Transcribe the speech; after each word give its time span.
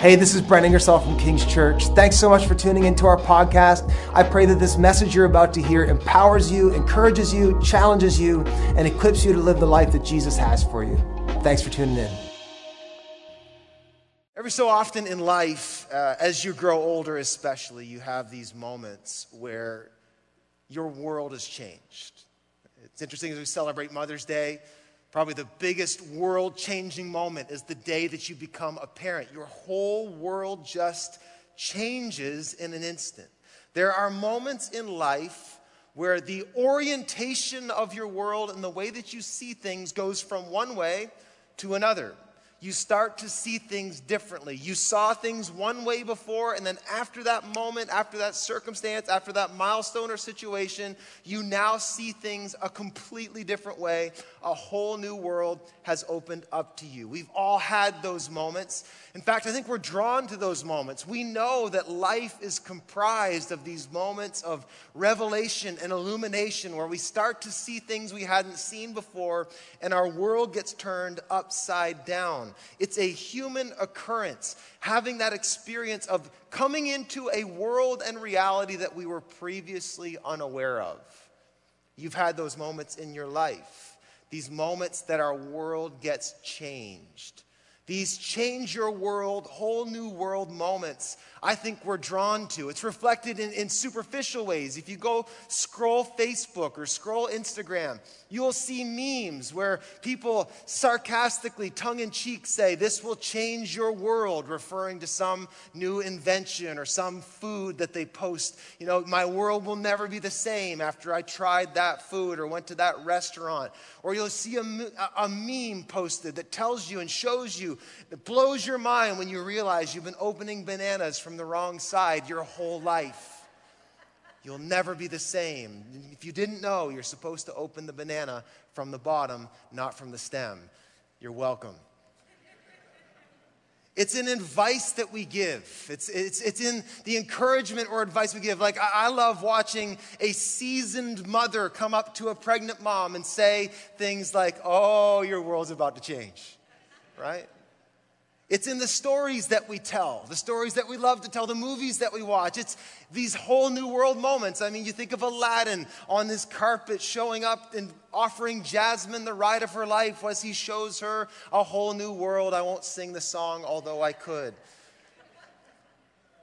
Hey, 0.00 0.14
this 0.14 0.32
is 0.36 0.40
Brent 0.40 0.64
Ingersoll 0.64 1.00
from 1.00 1.18
King's 1.18 1.44
Church. 1.44 1.88
Thanks 1.88 2.16
so 2.16 2.30
much 2.30 2.46
for 2.46 2.54
tuning 2.54 2.84
into 2.84 3.04
our 3.04 3.16
podcast. 3.16 3.92
I 4.14 4.22
pray 4.22 4.46
that 4.46 4.60
this 4.60 4.78
message 4.78 5.12
you're 5.12 5.24
about 5.24 5.52
to 5.54 5.60
hear 5.60 5.84
empowers 5.84 6.52
you, 6.52 6.72
encourages 6.72 7.34
you, 7.34 7.60
challenges 7.64 8.20
you, 8.20 8.42
and 8.76 8.86
equips 8.86 9.24
you 9.24 9.32
to 9.32 9.40
live 9.40 9.58
the 9.58 9.66
life 9.66 9.90
that 9.90 10.04
Jesus 10.04 10.36
has 10.36 10.62
for 10.62 10.84
you. 10.84 10.96
Thanks 11.42 11.62
for 11.62 11.70
tuning 11.70 11.96
in. 11.96 12.10
Every 14.36 14.52
so 14.52 14.68
often 14.68 15.08
in 15.08 15.18
life, 15.18 15.92
uh, 15.92 16.14
as 16.20 16.44
you 16.44 16.52
grow 16.52 16.78
older, 16.78 17.16
especially, 17.16 17.84
you 17.84 17.98
have 17.98 18.30
these 18.30 18.54
moments 18.54 19.26
where 19.32 19.90
your 20.68 20.86
world 20.86 21.32
has 21.32 21.44
changed. 21.44 22.22
It's 22.84 23.02
interesting 23.02 23.32
as 23.32 23.38
we 23.38 23.44
celebrate 23.46 23.90
Mother's 23.90 24.24
Day. 24.24 24.60
Probably 25.10 25.34
the 25.34 25.48
biggest 25.58 26.02
world 26.02 26.56
changing 26.56 27.10
moment 27.10 27.50
is 27.50 27.62
the 27.62 27.74
day 27.74 28.06
that 28.08 28.28
you 28.28 28.34
become 28.34 28.78
a 28.82 28.86
parent. 28.86 29.28
Your 29.32 29.46
whole 29.46 30.08
world 30.08 30.66
just 30.66 31.18
changes 31.56 32.52
in 32.54 32.74
an 32.74 32.82
instant. 32.82 33.28
There 33.72 33.92
are 33.92 34.10
moments 34.10 34.68
in 34.70 34.86
life 34.86 35.58
where 35.94 36.20
the 36.20 36.44
orientation 36.54 37.70
of 37.70 37.94
your 37.94 38.06
world 38.06 38.50
and 38.50 38.62
the 38.62 38.70
way 38.70 38.90
that 38.90 39.14
you 39.14 39.22
see 39.22 39.54
things 39.54 39.92
goes 39.92 40.20
from 40.20 40.50
one 40.50 40.76
way 40.76 41.08
to 41.56 41.74
another 41.74 42.14
you 42.60 42.72
start 42.72 43.18
to 43.18 43.28
see 43.28 43.58
things 43.58 44.00
differently. 44.00 44.56
You 44.56 44.74
saw 44.74 45.14
things 45.14 45.50
one 45.50 45.84
way 45.84 46.02
before, 46.02 46.54
and 46.54 46.66
then 46.66 46.76
after 46.92 47.22
that 47.24 47.54
moment, 47.54 47.88
after 47.90 48.18
that 48.18 48.34
circumstance, 48.34 49.08
after 49.08 49.32
that 49.34 49.54
milestone 49.54 50.10
or 50.10 50.16
situation, 50.16 50.96
you 51.24 51.44
now 51.44 51.76
see 51.76 52.10
things 52.10 52.56
a 52.60 52.68
completely 52.68 53.44
different 53.44 53.78
way. 53.78 54.10
A 54.42 54.54
whole 54.54 54.96
new 54.96 55.16
world 55.16 55.60
has 55.82 56.04
opened 56.08 56.46
up 56.52 56.76
to 56.78 56.86
you. 56.86 57.08
We've 57.08 57.30
all 57.34 57.58
had 57.58 58.02
those 58.02 58.30
moments. 58.30 58.84
In 59.14 59.20
fact, 59.20 59.46
I 59.46 59.52
think 59.52 59.68
we're 59.68 59.78
drawn 59.78 60.26
to 60.28 60.36
those 60.36 60.64
moments. 60.64 61.06
We 61.06 61.24
know 61.24 61.68
that 61.68 61.90
life 61.90 62.36
is 62.40 62.58
comprised 62.58 63.50
of 63.50 63.64
these 63.64 63.90
moments 63.90 64.42
of 64.42 64.64
revelation 64.94 65.76
and 65.82 65.90
illumination 65.90 66.76
where 66.76 66.86
we 66.86 66.98
start 66.98 67.42
to 67.42 67.50
see 67.50 67.78
things 67.78 68.12
we 68.12 68.22
hadn't 68.22 68.58
seen 68.58 68.92
before, 68.92 69.48
and 69.82 69.92
our 69.92 70.08
world 70.08 70.54
gets 70.54 70.72
turned 70.72 71.20
upside 71.30 72.04
down. 72.04 72.54
It's 72.78 72.98
a 72.98 73.08
human 73.08 73.72
occurrence, 73.80 74.56
having 74.80 75.18
that 75.18 75.32
experience 75.32 76.06
of 76.06 76.30
coming 76.50 76.86
into 76.86 77.30
a 77.34 77.44
world 77.44 78.02
and 78.06 78.20
reality 78.20 78.76
that 78.76 78.94
we 78.94 79.06
were 79.06 79.20
previously 79.20 80.16
unaware 80.24 80.80
of. 80.80 80.98
You've 81.96 82.14
had 82.14 82.36
those 82.36 82.56
moments 82.56 82.96
in 82.96 83.12
your 83.12 83.26
life, 83.26 83.87
these 84.30 84.50
moments 84.50 85.02
that 85.02 85.20
our 85.20 85.34
world 85.34 86.00
gets 86.00 86.34
changed. 86.42 87.42
These 87.88 88.18
change 88.18 88.74
your 88.74 88.90
world, 88.90 89.46
whole 89.46 89.86
new 89.86 90.10
world 90.10 90.52
moments, 90.52 91.16
I 91.42 91.54
think 91.54 91.84
we're 91.84 91.96
drawn 91.96 92.48
to. 92.48 92.68
It's 92.68 92.84
reflected 92.84 93.38
in, 93.38 93.52
in 93.52 93.68
superficial 93.68 94.44
ways. 94.44 94.76
If 94.76 94.88
you 94.88 94.96
go 94.96 95.26
scroll 95.48 96.04
Facebook 96.04 96.76
or 96.76 96.86
scroll 96.86 97.28
Instagram, 97.28 98.00
you 98.28 98.42
will 98.42 98.52
see 98.52 98.84
memes 98.84 99.54
where 99.54 99.80
people 100.02 100.50
sarcastically, 100.66 101.70
tongue 101.70 102.00
in 102.00 102.10
cheek, 102.10 102.46
say, 102.46 102.74
This 102.74 103.02
will 103.02 103.16
change 103.16 103.74
your 103.74 103.92
world, 103.92 104.48
referring 104.48 104.98
to 105.00 105.06
some 105.06 105.48
new 105.74 106.00
invention 106.00 106.78
or 106.78 106.84
some 106.84 107.20
food 107.20 107.78
that 107.78 107.92
they 107.92 108.04
post. 108.04 108.58
You 108.78 108.86
know, 108.86 109.02
my 109.06 109.24
world 109.24 109.64
will 109.64 109.76
never 109.76 110.08
be 110.08 110.18
the 110.18 110.30
same 110.30 110.80
after 110.80 111.14
I 111.14 111.22
tried 111.22 111.74
that 111.74 112.02
food 112.02 112.38
or 112.38 112.46
went 112.46 112.66
to 112.68 112.74
that 112.76 113.04
restaurant. 113.04 113.72
Or 114.02 114.14
you'll 114.14 114.28
see 114.28 114.56
a, 114.56 114.64
a 115.16 115.28
meme 115.28 115.84
posted 115.84 116.36
that 116.36 116.52
tells 116.52 116.90
you 116.90 117.00
and 117.00 117.10
shows 117.10 117.58
you, 117.58 117.77
that 118.10 118.24
blows 118.24 118.66
your 118.66 118.78
mind 118.78 119.18
when 119.18 119.28
you 119.28 119.42
realize 119.42 119.94
you've 119.94 120.04
been 120.04 120.14
opening 120.18 120.64
bananas 120.64 121.18
from 121.18 121.36
the 121.36 121.44
wrong 121.44 121.78
side 121.78 122.28
your 122.28 122.42
whole 122.42 122.80
life. 122.80 123.34
You'll 124.44 124.58
never 124.58 124.94
be 124.94 125.08
the 125.08 125.18
same. 125.18 125.84
If 126.12 126.24
you 126.24 126.32
didn't 126.32 126.62
know, 126.62 126.88
you're 126.88 127.02
supposed 127.02 127.46
to 127.46 127.54
open 127.54 127.86
the 127.86 127.92
banana 127.92 128.44
from 128.72 128.90
the 128.90 128.98
bottom, 128.98 129.48
not 129.72 129.98
from 129.98 130.10
the 130.10 130.18
stem. 130.18 130.60
You're 131.20 131.32
welcome. 131.32 131.74
It's 133.98 134.14
an 134.14 134.28
advice 134.28 134.92
that 134.92 135.12
we 135.12 135.24
give. 135.24 135.88
It's, 135.90 136.08
it's, 136.08 136.40
it's 136.40 136.60
in 136.60 136.84
the 137.02 137.16
encouragement 137.16 137.90
or 137.90 138.00
advice 138.00 138.32
we 138.32 138.38
give. 138.38 138.60
Like, 138.60 138.78
I, 138.78 138.90
I 138.94 139.08
love 139.08 139.42
watching 139.42 139.98
a 140.20 140.30
seasoned 140.30 141.26
mother 141.26 141.68
come 141.68 141.94
up 141.94 142.14
to 142.14 142.28
a 142.28 142.34
pregnant 142.36 142.80
mom 142.80 143.16
and 143.16 143.26
say 143.26 143.72
things 143.96 144.32
like, 144.32 144.54
Oh, 144.64 145.22
your 145.22 145.42
world's 145.42 145.72
about 145.72 145.96
to 145.96 146.00
change, 146.00 146.56
right? 147.20 147.48
It's 148.48 148.66
in 148.66 148.78
the 148.78 148.88
stories 148.88 149.48
that 149.48 149.68
we 149.68 149.78
tell, 149.78 150.24
the 150.30 150.36
stories 150.36 150.74
that 150.74 150.88
we 150.88 150.96
love 150.96 151.20
to 151.20 151.30
tell, 151.30 151.46
the 151.46 151.54
movies 151.54 151.98
that 151.98 152.14
we 152.14 152.22
watch. 152.22 152.56
It's 152.56 152.78
these 153.12 153.34
whole 153.34 153.68
new 153.68 153.86
world 153.86 154.16
moments. 154.16 154.62
I 154.62 154.70
mean, 154.70 154.86
you 154.86 154.92
think 154.92 155.12
of 155.12 155.20
Aladdin 155.20 155.86
on 156.08 156.28
this 156.28 156.46
carpet 156.46 157.02
showing 157.02 157.44
up 157.44 157.74
and 157.74 157.92
offering 158.10 158.62
Jasmine 158.62 159.26
the 159.26 159.34
ride 159.34 159.62
of 159.62 159.72
her 159.72 159.86
life 159.86 160.24
as 160.24 160.40
he 160.40 160.54
shows 160.54 161.00
her 161.00 161.28
a 161.52 161.62
whole 161.62 161.92
new 161.92 162.10
world. 162.10 162.54
I 162.54 162.62
won't 162.62 162.84
sing 162.84 163.12
the 163.12 163.20
song, 163.20 163.66
although 163.66 164.00
I 164.00 164.12
could. 164.12 164.54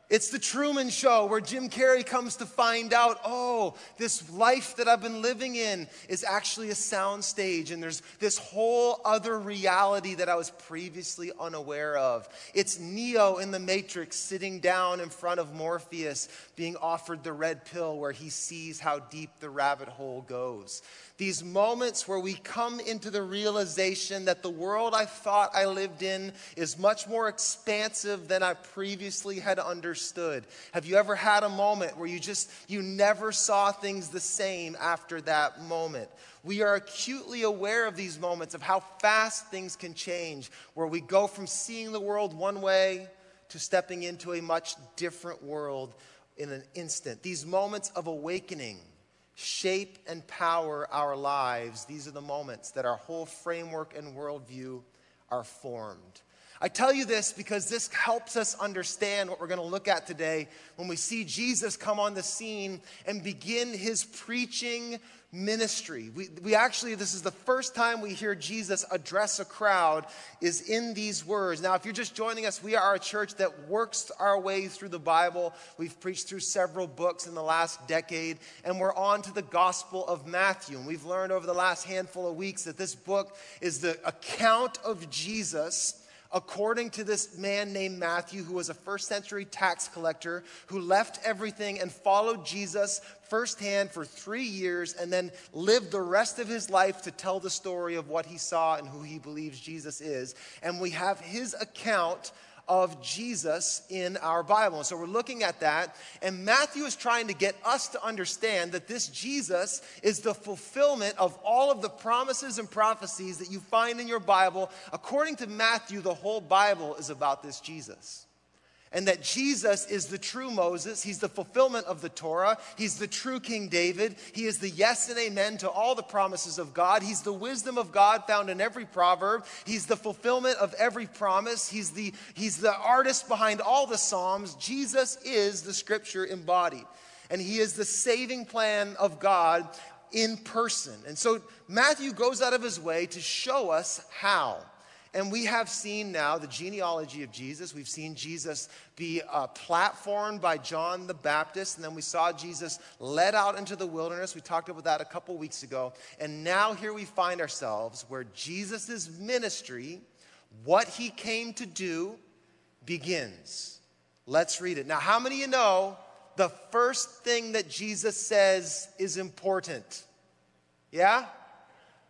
It's 0.07 0.29
the 0.29 0.37
Truman 0.37 0.89
Show 0.89 1.25
where 1.25 1.41
Jim 1.41 1.67
Carrey 1.67 2.05
comes 2.05 2.35
to 2.37 2.45
find 2.45 2.93
out, 2.93 3.19
oh, 3.25 3.75
this 3.97 4.29
life 4.29 4.75
that 4.75 4.87
I've 4.87 5.01
been 5.01 5.23
living 5.23 5.55
in 5.55 5.87
is 6.07 6.23
actually 6.23 6.69
a 6.69 6.75
soundstage, 6.75 7.71
and 7.71 7.81
there's 7.81 8.03
this 8.19 8.37
whole 8.37 9.01
other 9.03 9.39
reality 9.39 10.13
that 10.15 10.29
I 10.29 10.35
was 10.35 10.51
previously 10.51 11.31
unaware 11.39 11.97
of. 11.97 12.29
It's 12.53 12.79
Neo 12.79 13.37
in 13.37 13.49
the 13.49 13.59
Matrix 13.59 14.15
sitting 14.17 14.59
down 14.59 14.99
in 14.99 15.09
front 15.09 15.39
of 15.39 15.55
Morpheus 15.55 16.29
being 16.55 16.75
offered 16.77 17.23
the 17.23 17.33
red 17.33 17.65
pill 17.65 17.97
where 17.97 18.11
he 18.11 18.29
sees 18.29 18.79
how 18.79 18.99
deep 18.99 19.31
the 19.39 19.49
rabbit 19.49 19.89
hole 19.89 20.21
goes. 20.27 20.83
These 21.17 21.45
moments 21.45 22.09
where 22.09 22.19
we 22.19 22.33
come 22.33 22.81
into 22.81 23.09
the 23.09 23.23
realization 23.23 24.25
that 24.25 24.43
the 24.43 24.49
world 24.49 24.93
I 24.93 25.05
thought 25.05 25.55
I 25.55 25.65
lived 25.65 26.03
in 26.03 26.33
is 26.57 26.77
much 26.77 27.07
more 27.07 27.29
expansive 27.29 28.27
than 28.27 28.43
I 28.43 28.53
previously 28.53 29.39
had 29.39 29.57
understood. 29.57 30.45
Have 30.73 30.85
you 30.85 30.97
ever 30.97 31.15
had 31.15 31.43
a 31.43 31.49
moment 31.49 31.97
where 31.97 32.07
you 32.07 32.19
just, 32.19 32.51
you 32.67 32.81
never 32.81 33.31
saw 33.31 33.71
things 33.71 34.09
the 34.09 34.19
same 34.19 34.75
after 34.77 35.21
that 35.21 35.61
moment? 35.61 36.09
We 36.43 36.61
are 36.63 36.75
acutely 36.75 37.43
aware 37.43 37.87
of 37.87 37.95
these 37.95 38.19
moments, 38.19 38.53
of 38.53 38.61
how 38.61 38.81
fast 39.01 39.47
things 39.47 39.77
can 39.77 39.93
change, 39.93 40.51
where 40.73 40.87
we 40.87 40.99
go 40.99 41.27
from 41.27 41.47
seeing 41.47 41.93
the 41.93 41.99
world 42.01 42.33
one 42.33 42.61
way 42.61 43.07
to 43.49 43.59
stepping 43.59 44.03
into 44.03 44.33
a 44.33 44.41
much 44.41 44.75
different 44.97 45.41
world 45.41 45.95
in 46.35 46.51
an 46.51 46.63
instant. 46.73 47.23
These 47.23 47.45
moments 47.45 47.89
of 47.95 48.07
awakening 48.07 48.79
shape 49.35 49.99
and 50.07 50.25
power 50.27 50.87
our 50.91 51.15
lives, 51.15 51.85
these 51.85 52.07
are 52.07 52.11
the 52.11 52.21
moments 52.21 52.71
that 52.71 52.85
our 52.85 52.95
whole 52.95 53.25
framework 53.25 53.95
and 53.95 54.15
worldview 54.15 54.81
are 55.29 55.43
formed. 55.43 56.21
I 56.61 56.69
tell 56.69 56.93
you 56.93 57.05
this 57.05 57.33
because 57.33 57.69
this 57.69 57.89
helps 57.89 58.37
us 58.37 58.55
understand 58.55 59.29
what 59.29 59.41
we're 59.41 59.47
going 59.47 59.59
to 59.59 59.65
look 59.65 59.89
at 59.89 60.07
today 60.07 60.47
when 60.77 60.87
we 60.87 60.95
see 60.95 61.25
Jesus 61.25 61.75
come 61.75 61.99
on 61.99 62.13
the 62.13 62.23
scene 62.23 62.81
and 63.05 63.21
begin 63.21 63.73
his 63.73 64.05
preaching 64.05 64.99
ministry. 65.35 66.09
We, 66.15 66.29
we 66.41 66.55
actually, 66.55 66.95
this 66.95 67.13
is 67.13 67.21
the 67.21 67.31
first 67.31 67.75
time 67.75 68.01
we 68.01 68.13
hear 68.13 68.33
Jesus 68.33 68.85
address 68.89 69.39
a 69.39 69.45
crowd, 69.45 70.05
is 70.39 70.61
in 70.61 70.93
these 70.93 71.25
words. 71.25 71.61
Now, 71.61 71.75
if 71.75 71.83
you're 71.83 71.93
just 71.93 72.15
joining 72.15 72.45
us, 72.45 72.63
we 72.63 72.75
are 72.75 72.95
a 72.95 72.99
church 72.99 73.35
that 73.35 73.67
works 73.67 74.11
our 74.19 74.39
way 74.39 74.67
through 74.67 74.89
the 74.89 74.99
Bible. 74.99 75.53
We've 75.77 75.99
preached 75.99 76.27
through 76.27 76.39
several 76.39 76.87
books 76.87 77.27
in 77.27 77.35
the 77.35 77.43
last 77.43 77.85
decade, 77.87 78.37
and 78.63 78.79
we're 78.79 78.95
on 78.95 79.21
to 79.23 79.33
the 79.33 79.41
Gospel 79.41 80.07
of 80.07 80.25
Matthew. 80.25 80.77
And 80.77 80.87
we've 80.87 81.05
learned 81.05 81.31
over 81.31 81.45
the 81.45 81.53
last 81.53 81.85
handful 81.85 82.29
of 82.29 82.35
weeks 82.35 82.63
that 82.63 82.77
this 82.77 82.95
book 82.95 83.35
is 83.61 83.79
the 83.79 83.99
account 84.05 84.79
of 84.85 85.09
Jesus 85.09 86.01
according 86.35 86.89
to 86.89 87.05
this 87.05 87.37
man 87.37 87.71
named 87.71 87.97
Matthew, 87.97 88.43
who 88.43 88.53
was 88.53 88.69
a 88.69 88.73
first 88.73 89.07
century 89.07 89.45
tax 89.45 89.87
collector, 89.87 90.43
who 90.67 90.81
left 90.81 91.17
everything 91.23 91.79
and 91.79 91.89
followed 91.89 92.45
Jesus 92.45 92.99
firsthand 93.29 93.89
for 93.89 94.03
three 94.03 94.43
years 94.43 94.93
and 94.93 95.11
then 95.11 95.31
lived 95.53 95.91
the 95.91 96.01
rest 96.01 96.37
of 96.37 96.47
his 96.49 96.69
life 96.69 97.01
to 97.03 97.11
tell 97.11 97.39
the 97.39 97.49
story 97.49 97.95
of 97.95 98.09
what 98.09 98.25
he 98.25 98.37
saw 98.37 98.75
and 98.75 98.85
who 98.85 99.01
he 99.01 99.17
believes 99.17 99.59
Jesus 99.59 100.01
is. 100.01 100.35
And 100.61 100.81
we 100.81 100.89
have 100.89 101.21
his 101.21 101.55
account 101.59 102.33
of 102.67 103.01
Jesus 103.01 103.83
in 103.89 104.17
our 104.17 104.43
Bible. 104.43 104.77
And 104.77 104.85
so 104.85 104.97
we're 104.97 105.05
looking 105.05 105.43
at 105.43 105.59
that. 105.59 105.95
And 106.21 106.45
Matthew 106.45 106.83
is 106.83 106.95
trying 106.95 107.27
to 107.27 107.33
get 107.33 107.55
us 107.63 107.87
to 107.89 108.03
understand 108.03 108.71
that 108.71 108.87
this 108.87 109.07
Jesus 109.07 109.81
is 110.03 110.19
the 110.19 110.33
fulfillment 110.33 111.15
of 111.17 111.37
all 111.43 111.71
of 111.71 111.81
the 111.81 111.89
promises 111.89 112.59
and 112.59 112.69
prophecies 112.69 113.37
that 113.37 113.51
you 113.51 113.59
find 113.59 113.99
in 113.99 114.07
your 114.07 114.19
Bible. 114.19 114.71
According 114.91 115.37
to 115.37 115.47
Matthew, 115.47 116.01
the 116.01 116.13
whole 116.13 116.41
Bible 116.41 116.95
is 116.95 117.09
about 117.09 117.43
this 117.43 117.59
Jesus. 117.59 118.24
And 118.95 119.09
that 119.09 119.21
Jesus 119.21 119.85
is 119.87 120.05
the 120.05 120.17
true 120.17 120.49
Moses. 120.49 121.03
He's 121.03 121.19
the 121.19 121.27
fulfillment 121.27 121.85
of 121.85 122.01
the 122.01 122.07
Torah. 122.07 122.57
He's 122.77 122.97
the 122.97 123.07
true 123.07 123.41
King 123.41 123.67
David. 123.67 124.15
He 124.33 124.45
is 124.45 124.57
the 124.59 124.69
yes 124.69 125.09
and 125.09 125.19
amen 125.19 125.57
to 125.57 125.69
all 125.69 125.95
the 125.95 126.01
promises 126.01 126.57
of 126.57 126.73
God. 126.73 127.03
He's 127.03 127.21
the 127.21 127.33
wisdom 127.33 127.77
of 127.77 127.91
God 127.91 128.23
found 128.25 128.49
in 128.49 128.61
every 128.61 128.85
proverb. 128.85 129.45
He's 129.65 129.85
the 129.85 129.97
fulfillment 129.97 130.57
of 130.59 130.73
every 130.75 131.07
promise. 131.07 131.69
He's 131.69 131.91
the, 131.91 132.13
he's 132.35 132.55
the 132.57 132.73
artist 132.73 133.27
behind 133.27 133.59
all 133.59 133.85
the 133.85 133.97
Psalms. 133.97 134.55
Jesus 134.55 135.17
is 135.25 135.61
the 135.61 135.73
scripture 135.73 136.25
embodied. 136.25 136.85
And 137.29 137.41
he 137.41 137.57
is 137.57 137.73
the 137.73 137.83
saving 137.83 138.45
plan 138.45 138.95
of 138.97 139.19
God 139.19 139.67
in 140.13 140.37
person. 140.37 140.95
And 141.05 141.17
so 141.17 141.41
Matthew 141.67 142.13
goes 142.13 142.41
out 142.41 142.53
of 142.53 142.63
his 142.63 142.79
way 142.79 143.07
to 143.07 143.19
show 143.19 143.71
us 143.71 144.05
how. 144.09 144.59
And 145.15 145.31
we 145.31 145.45
have 145.45 145.69
seen 145.69 146.11
now 146.11 146.37
the 146.37 146.45
genealogy 146.45 147.23
of 147.23 147.31
Jesus. 147.31 147.73
We've 147.73 147.87
seen 147.87 148.15
Jesus 148.15 148.67
be 148.97 149.21
uh, 149.31 149.47
platformed 149.47 150.41
by 150.41 150.57
John 150.57 151.07
the 151.07 151.13
Baptist, 151.13 151.77
and 151.77 151.85
then 151.85 151.95
we 151.95 152.01
saw 152.01 152.33
Jesus 152.33 152.79
led 152.99 153.33
out 153.33 153.57
into 153.57 153.77
the 153.77 153.87
wilderness. 153.87 154.35
We 154.35 154.41
talked 154.41 154.67
about 154.67 154.83
that 154.83 154.99
a 154.99 155.05
couple 155.05 155.37
weeks 155.37 155.63
ago. 155.63 155.93
And 156.19 156.43
now 156.43 156.73
here 156.73 156.93
we 156.93 157.05
find 157.05 157.39
ourselves 157.39 158.03
where 158.09 158.25
Jesus' 158.33 159.09
ministry, 159.17 160.01
what 160.65 160.89
he 160.89 161.11
came 161.11 161.53
to 161.53 161.65
do, 161.65 162.15
begins. 162.85 163.79
Let's 164.27 164.59
read 164.59 164.77
it. 164.77 164.85
Now, 164.85 164.99
how 164.99 165.17
many 165.17 165.35
of 165.35 165.41
you 165.41 165.47
know 165.47 165.97
the 166.35 166.49
first 166.71 167.23
thing 167.23 167.53
that 167.53 167.69
Jesus 167.69 168.17
says 168.17 168.89
is 168.99 169.15
important? 169.15 170.03
Yeah? 170.91 171.27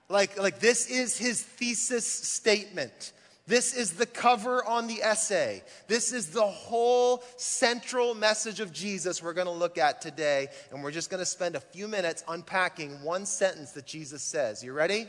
Like, 0.10 0.40
like 0.40 0.60
this 0.60 0.90
is 0.90 1.18
his 1.18 1.42
thesis 1.42 2.06
statement. 2.06 3.14
This 3.48 3.76
is 3.76 3.94
the 3.94 4.08
cover 4.08 4.66
on 4.66 4.88
the 4.88 5.04
essay. 5.04 5.62
This 5.88 6.12
is 6.12 6.32
the 6.32 6.46
whole 6.46 7.24
central 7.38 8.16
message 8.16 8.60
of 8.60 8.74
Jesus 8.74 9.22
we're 9.22 9.34
going 9.34 9.46
to 9.46 9.54
look 9.54 9.78
at 9.78 10.02
today. 10.02 10.48
And 10.72 10.84
we're 10.84 10.92
just 10.92 11.12
going 11.12 11.20
to 11.20 11.26
spend 11.26 11.56
a 11.56 11.60
few 11.60 11.88
minutes 11.88 12.24
unpacking 12.28 13.04
one 13.04 13.28
sentence 13.28 13.72
that 13.74 13.86
Jesus 13.86 14.24
says. 14.24 14.64
You 14.64 14.74
ready? 14.74 15.06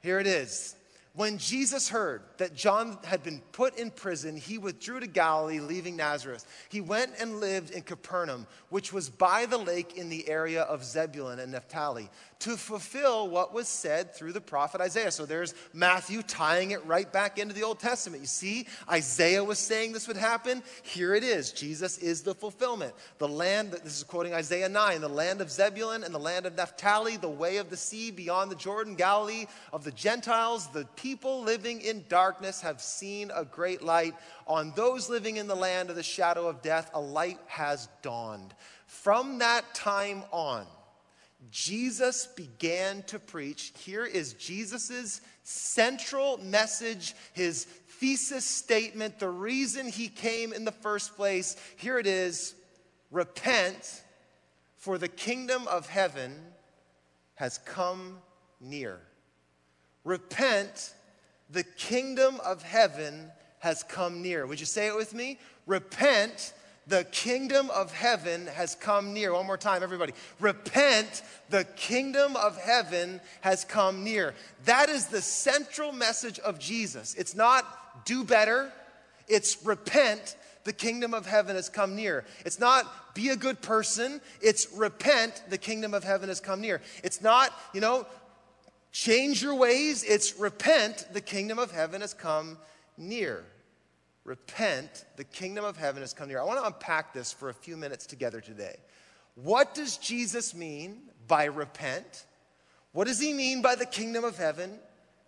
Here 0.00 0.20
it 0.20 0.28
is. 0.28 0.76
When 1.16 1.38
Jesus 1.38 1.88
heard 1.88 2.20
that 2.36 2.54
John 2.54 2.98
had 3.02 3.22
been 3.22 3.40
put 3.52 3.78
in 3.78 3.90
prison, 3.90 4.36
he 4.36 4.58
withdrew 4.58 5.00
to 5.00 5.06
Galilee, 5.06 5.60
leaving 5.60 5.96
Nazareth. 5.96 6.44
He 6.68 6.82
went 6.82 7.12
and 7.18 7.40
lived 7.40 7.70
in 7.70 7.82
Capernaum, 7.82 8.46
which 8.68 8.92
was 8.92 9.08
by 9.08 9.46
the 9.46 9.56
lake 9.56 9.96
in 9.96 10.10
the 10.10 10.28
area 10.28 10.62
of 10.64 10.84
Zebulun 10.84 11.38
and 11.38 11.52
Naphtali 11.52 12.10
to 12.38 12.56
fulfill 12.56 13.28
what 13.28 13.54
was 13.54 13.66
said 13.66 14.14
through 14.14 14.32
the 14.32 14.40
prophet 14.40 14.80
Isaiah. 14.80 15.10
So 15.10 15.24
there's 15.24 15.54
Matthew 15.72 16.22
tying 16.22 16.72
it 16.72 16.84
right 16.84 17.10
back 17.10 17.38
into 17.38 17.54
the 17.54 17.62
Old 17.62 17.80
Testament. 17.80 18.20
You 18.20 18.26
see, 18.26 18.66
Isaiah 18.90 19.42
was 19.42 19.58
saying 19.58 19.92
this 19.92 20.06
would 20.06 20.16
happen. 20.16 20.62
Here 20.82 21.14
it 21.14 21.24
is. 21.24 21.52
Jesus 21.52 21.98
is 21.98 22.22
the 22.22 22.34
fulfillment. 22.34 22.92
The 23.18 23.28
land, 23.28 23.70
that 23.70 23.84
this 23.84 23.96
is 23.96 24.04
quoting 24.04 24.34
Isaiah 24.34 24.68
9, 24.68 25.00
the 25.00 25.08
land 25.08 25.40
of 25.40 25.50
Zebulun 25.50 26.04
and 26.04 26.14
the 26.14 26.18
land 26.18 26.44
of 26.46 26.56
Naphtali, 26.56 27.16
the 27.16 27.28
way 27.28 27.56
of 27.56 27.70
the 27.70 27.76
sea 27.76 28.10
beyond 28.10 28.50
the 28.50 28.56
Jordan, 28.56 28.94
Galilee 28.94 29.46
of 29.72 29.84
the 29.84 29.92
Gentiles, 29.92 30.68
the 30.68 30.84
people 30.96 31.42
living 31.42 31.80
in 31.80 32.04
darkness 32.08 32.60
have 32.60 32.80
seen 32.80 33.30
a 33.34 33.44
great 33.44 33.82
light. 33.82 34.14
On 34.46 34.72
those 34.76 35.08
living 35.08 35.38
in 35.38 35.46
the 35.46 35.56
land 35.56 35.90
of 35.90 35.96
the 35.96 36.02
shadow 36.02 36.46
of 36.46 36.62
death, 36.62 36.90
a 36.94 37.00
light 37.00 37.38
has 37.46 37.88
dawned. 38.02 38.54
From 38.86 39.38
that 39.38 39.74
time 39.74 40.22
on, 40.30 40.66
Jesus 41.50 42.26
began 42.26 43.02
to 43.04 43.18
preach. 43.18 43.72
Here 43.78 44.04
is 44.04 44.34
Jesus' 44.34 45.20
central 45.42 46.38
message, 46.38 47.14
his 47.32 47.64
thesis 47.64 48.44
statement, 48.44 49.18
the 49.18 49.28
reason 49.28 49.88
he 49.88 50.08
came 50.08 50.52
in 50.52 50.64
the 50.64 50.72
first 50.72 51.16
place. 51.16 51.56
Here 51.76 51.98
it 51.98 52.06
is 52.06 52.54
Repent, 53.10 54.02
for 54.76 54.98
the 54.98 55.08
kingdom 55.08 55.66
of 55.68 55.88
heaven 55.88 56.34
has 57.36 57.58
come 57.58 58.18
near. 58.60 59.00
Repent, 60.04 60.94
the 61.50 61.62
kingdom 61.62 62.40
of 62.44 62.62
heaven 62.62 63.30
has 63.60 63.82
come 63.84 64.22
near. 64.22 64.46
Would 64.46 64.60
you 64.60 64.66
say 64.66 64.88
it 64.88 64.96
with 64.96 65.14
me? 65.14 65.38
Repent, 65.66 66.52
the 66.86 67.04
kingdom 67.04 67.68
of 67.70 67.92
heaven 67.92 68.46
has 68.46 68.74
come 68.76 69.12
near. 69.12 69.32
One 69.32 69.46
more 69.46 69.56
time, 69.56 69.82
everybody. 69.82 70.12
Repent, 70.38 71.22
the 71.50 71.64
kingdom 71.76 72.36
of 72.36 72.56
heaven 72.56 73.20
has 73.40 73.64
come 73.64 74.04
near. 74.04 74.34
That 74.66 74.88
is 74.88 75.06
the 75.06 75.20
central 75.20 75.90
message 75.92 76.38
of 76.38 76.58
Jesus. 76.58 77.14
It's 77.14 77.34
not 77.34 78.04
do 78.04 78.22
better, 78.22 78.70
it's 79.26 79.64
repent, 79.64 80.36
the 80.62 80.72
kingdom 80.72 81.14
of 81.14 81.26
heaven 81.26 81.56
has 81.56 81.68
come 81.68 81.96
near. 81.96 82.24
It's 82.44 82.60
not 82.60 83.14
be 83.14 83.30
a 83.30 83.36
good 83.36 83.60
person, 83.62 84.20
it's 84.40 84.72
repent, 84.72 85.42
the 85.48 85.58
kingdom 85.58 85.92
of 85.92 86.04
heaven 86.04 86.28
has 86.28 86.40
come 86.40 86.60
near. 86.60 86.80
It's 87.02 87.20
not, 87.20 87.52
you 87.72 87.80
know, 87.80 88.06
change 88.92 89.42
your 89.42 89.56
ways, 89.56 90.04
it's 90.04 90.38
repent, 90.38 91.06
the 91.12 91.20
kingdom 91.20 91.58
of 91.58 91.72
heaven 91.72 92.00
has 92.00 92.14
come 92.14 92.58
near. 92.96 93.44
Repent, 94.26 95.04
the 95.14 95.22
kingdom 95.22 95.64
of 95.64 95.76
heaven 95.76 96.02
has 96.02 96.12
come 96.12 96.26
near. 96.26 96.40
I 96.40 96.44
want 96.44 96.58
to 96.58 96.66
unpack 96.66 97.14
this 97.14 97.32
for 97.32 97.48
a 97.48 97.54
few 97.54 97.76
minutes 97.76 98.06
together 98.06 98.40
today. 98.40 98.74
What 99.36 99.72
does 99.72 99.98
Jesus 99.98 100.52
mean 100.52 101.02
by 101.28 101.44
repent? 101.44 102.24
What 102.90 103.06
does 103.06 103.20
he 103.20 103.32
mean 103.32 103.62
by 103.62 103.76
the 103.76 103.86
kingdom 103.86 104.24
of 104.24 104.36
heaven? 104.36 104.80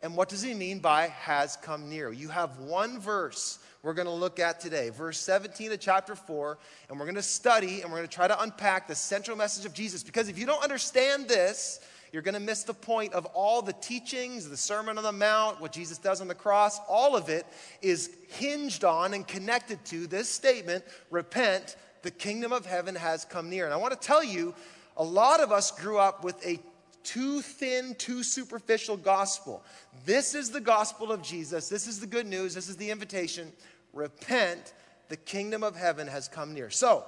And 0.02 0.16
what 0.16 0.28
does 0.28 0.42
he 0.42 0.52
mean 0.52 0.80
by 0.80 1.06
has 1.06 1.56
come 1.62 1.88
near? 1.88 2.10
You 2.10 2.28
have 2.28 2.58
one 2.58 2.98
verse 2.98 3.60
we're 3.84 3.94
going 3.94 4.06
to 4.08 4.12
look 4.12 4.40
at 4.40 4.58
today, 4.58 4.88
verse 4.88 5.20
17 5.20 5.70
of 5.70 5.78
chapter 5.78 6.16
4, 6.16 6.58
and 6.88 6.98
we're 6.98 7.06
going 7.06 7.14
to 7.14 7.22
study 7.22 7.82
and 7.82 7.90
we're 7.92 7.98
going 7.98 8.08
to 8.08 8.14
try 8.14 8.26
to 8.26 8.42
unpack 8.42 8.88
the 8.88 8.96
central 8.96 9.36
message 9.36 9.64
of 9.64 9.72
Jesus. 9.72 10.02
Because 10.02 10.28
if 10.28 10.36
you 10.36 10.46
don't 10.46 10.62
understand 10.62 11.28
this, 11.28 11.78
you're 12.12 12.22
going 12.22 12.34
to 12.34 12.40
miss 12.40 12.62
the 12.62 12.74
point 12.74 13.12
of 13.12 13.26
all 13.26 13.62
the 13.62 13.72
teachings, 13.74 14.48
the 14.48 14.56
Sermon 14.56 14.96
on 14.98 15.04
the 15.04 15.12
Mount, 15.12 15.60
what 15.60 15.72
Jesus 15.72 15.98
does 15.98 16.20
on 16.20 16.28
the 16.28 16.34
cross. 16.34 16.80
All 16.88 17.16
of 17.16 17.28
it 17.28 17.46
is 17.82 18.10
hinged 18.28 18.84
on 18.84 19.14
and 19.14 19.26
connected 19.26 19.84
to 19.86 20.06
this 20.06 20.28
statement 20.28 20.84
repent, 21.10 21.76
the 22.02 22.10
kingdom 22.10 22.52
of 22.52 22.64
heaven 22.64 22.94
has 22.94 23.24
come 23.24 23.50
near. 23.50 23.64
And 23.64 23.74
I 23.74 23.76
want 23.76 24.00
to 24.00 24.06
tell 24.06 24.24
you, 24.24 24.54
a 24.96 25.04
lot 25.04 25.40
of 25.40 25.52
us 25.52 25.70
grew 25.70 25.98
up 25.98 26.24
with 26.24 26.44
a 26.46 26.58
too 27.04 27.40
thin, 27.40 27.94
too 27.94 28.22
superficial 28.22 28.96
gospel. 28.96 29.62
This 30.04 30.34
is 30.34 30.50
the 30.50 30.60
gospel 30.60 31.10
of 31.10 31.22
Jesus. 31.22 31.68
This 31.68 31.86
is 31.86 32.00
the 32.00 32.06
good 32.06 32.26
news. 32.26 32.54
This 32.54 32.68
is 32.68 32.76
the 32.76 32.90
invitation. 32.90 33.52
Repent, 33.92 34.74
the 35.08 35.16
kingdom 35.16 35.62
of 35.62 35.74
heaven 35.74 36.06
has 36.06 36.28
come 36.28 36.52
near. 36.52 36.70
So, 36.70 37.04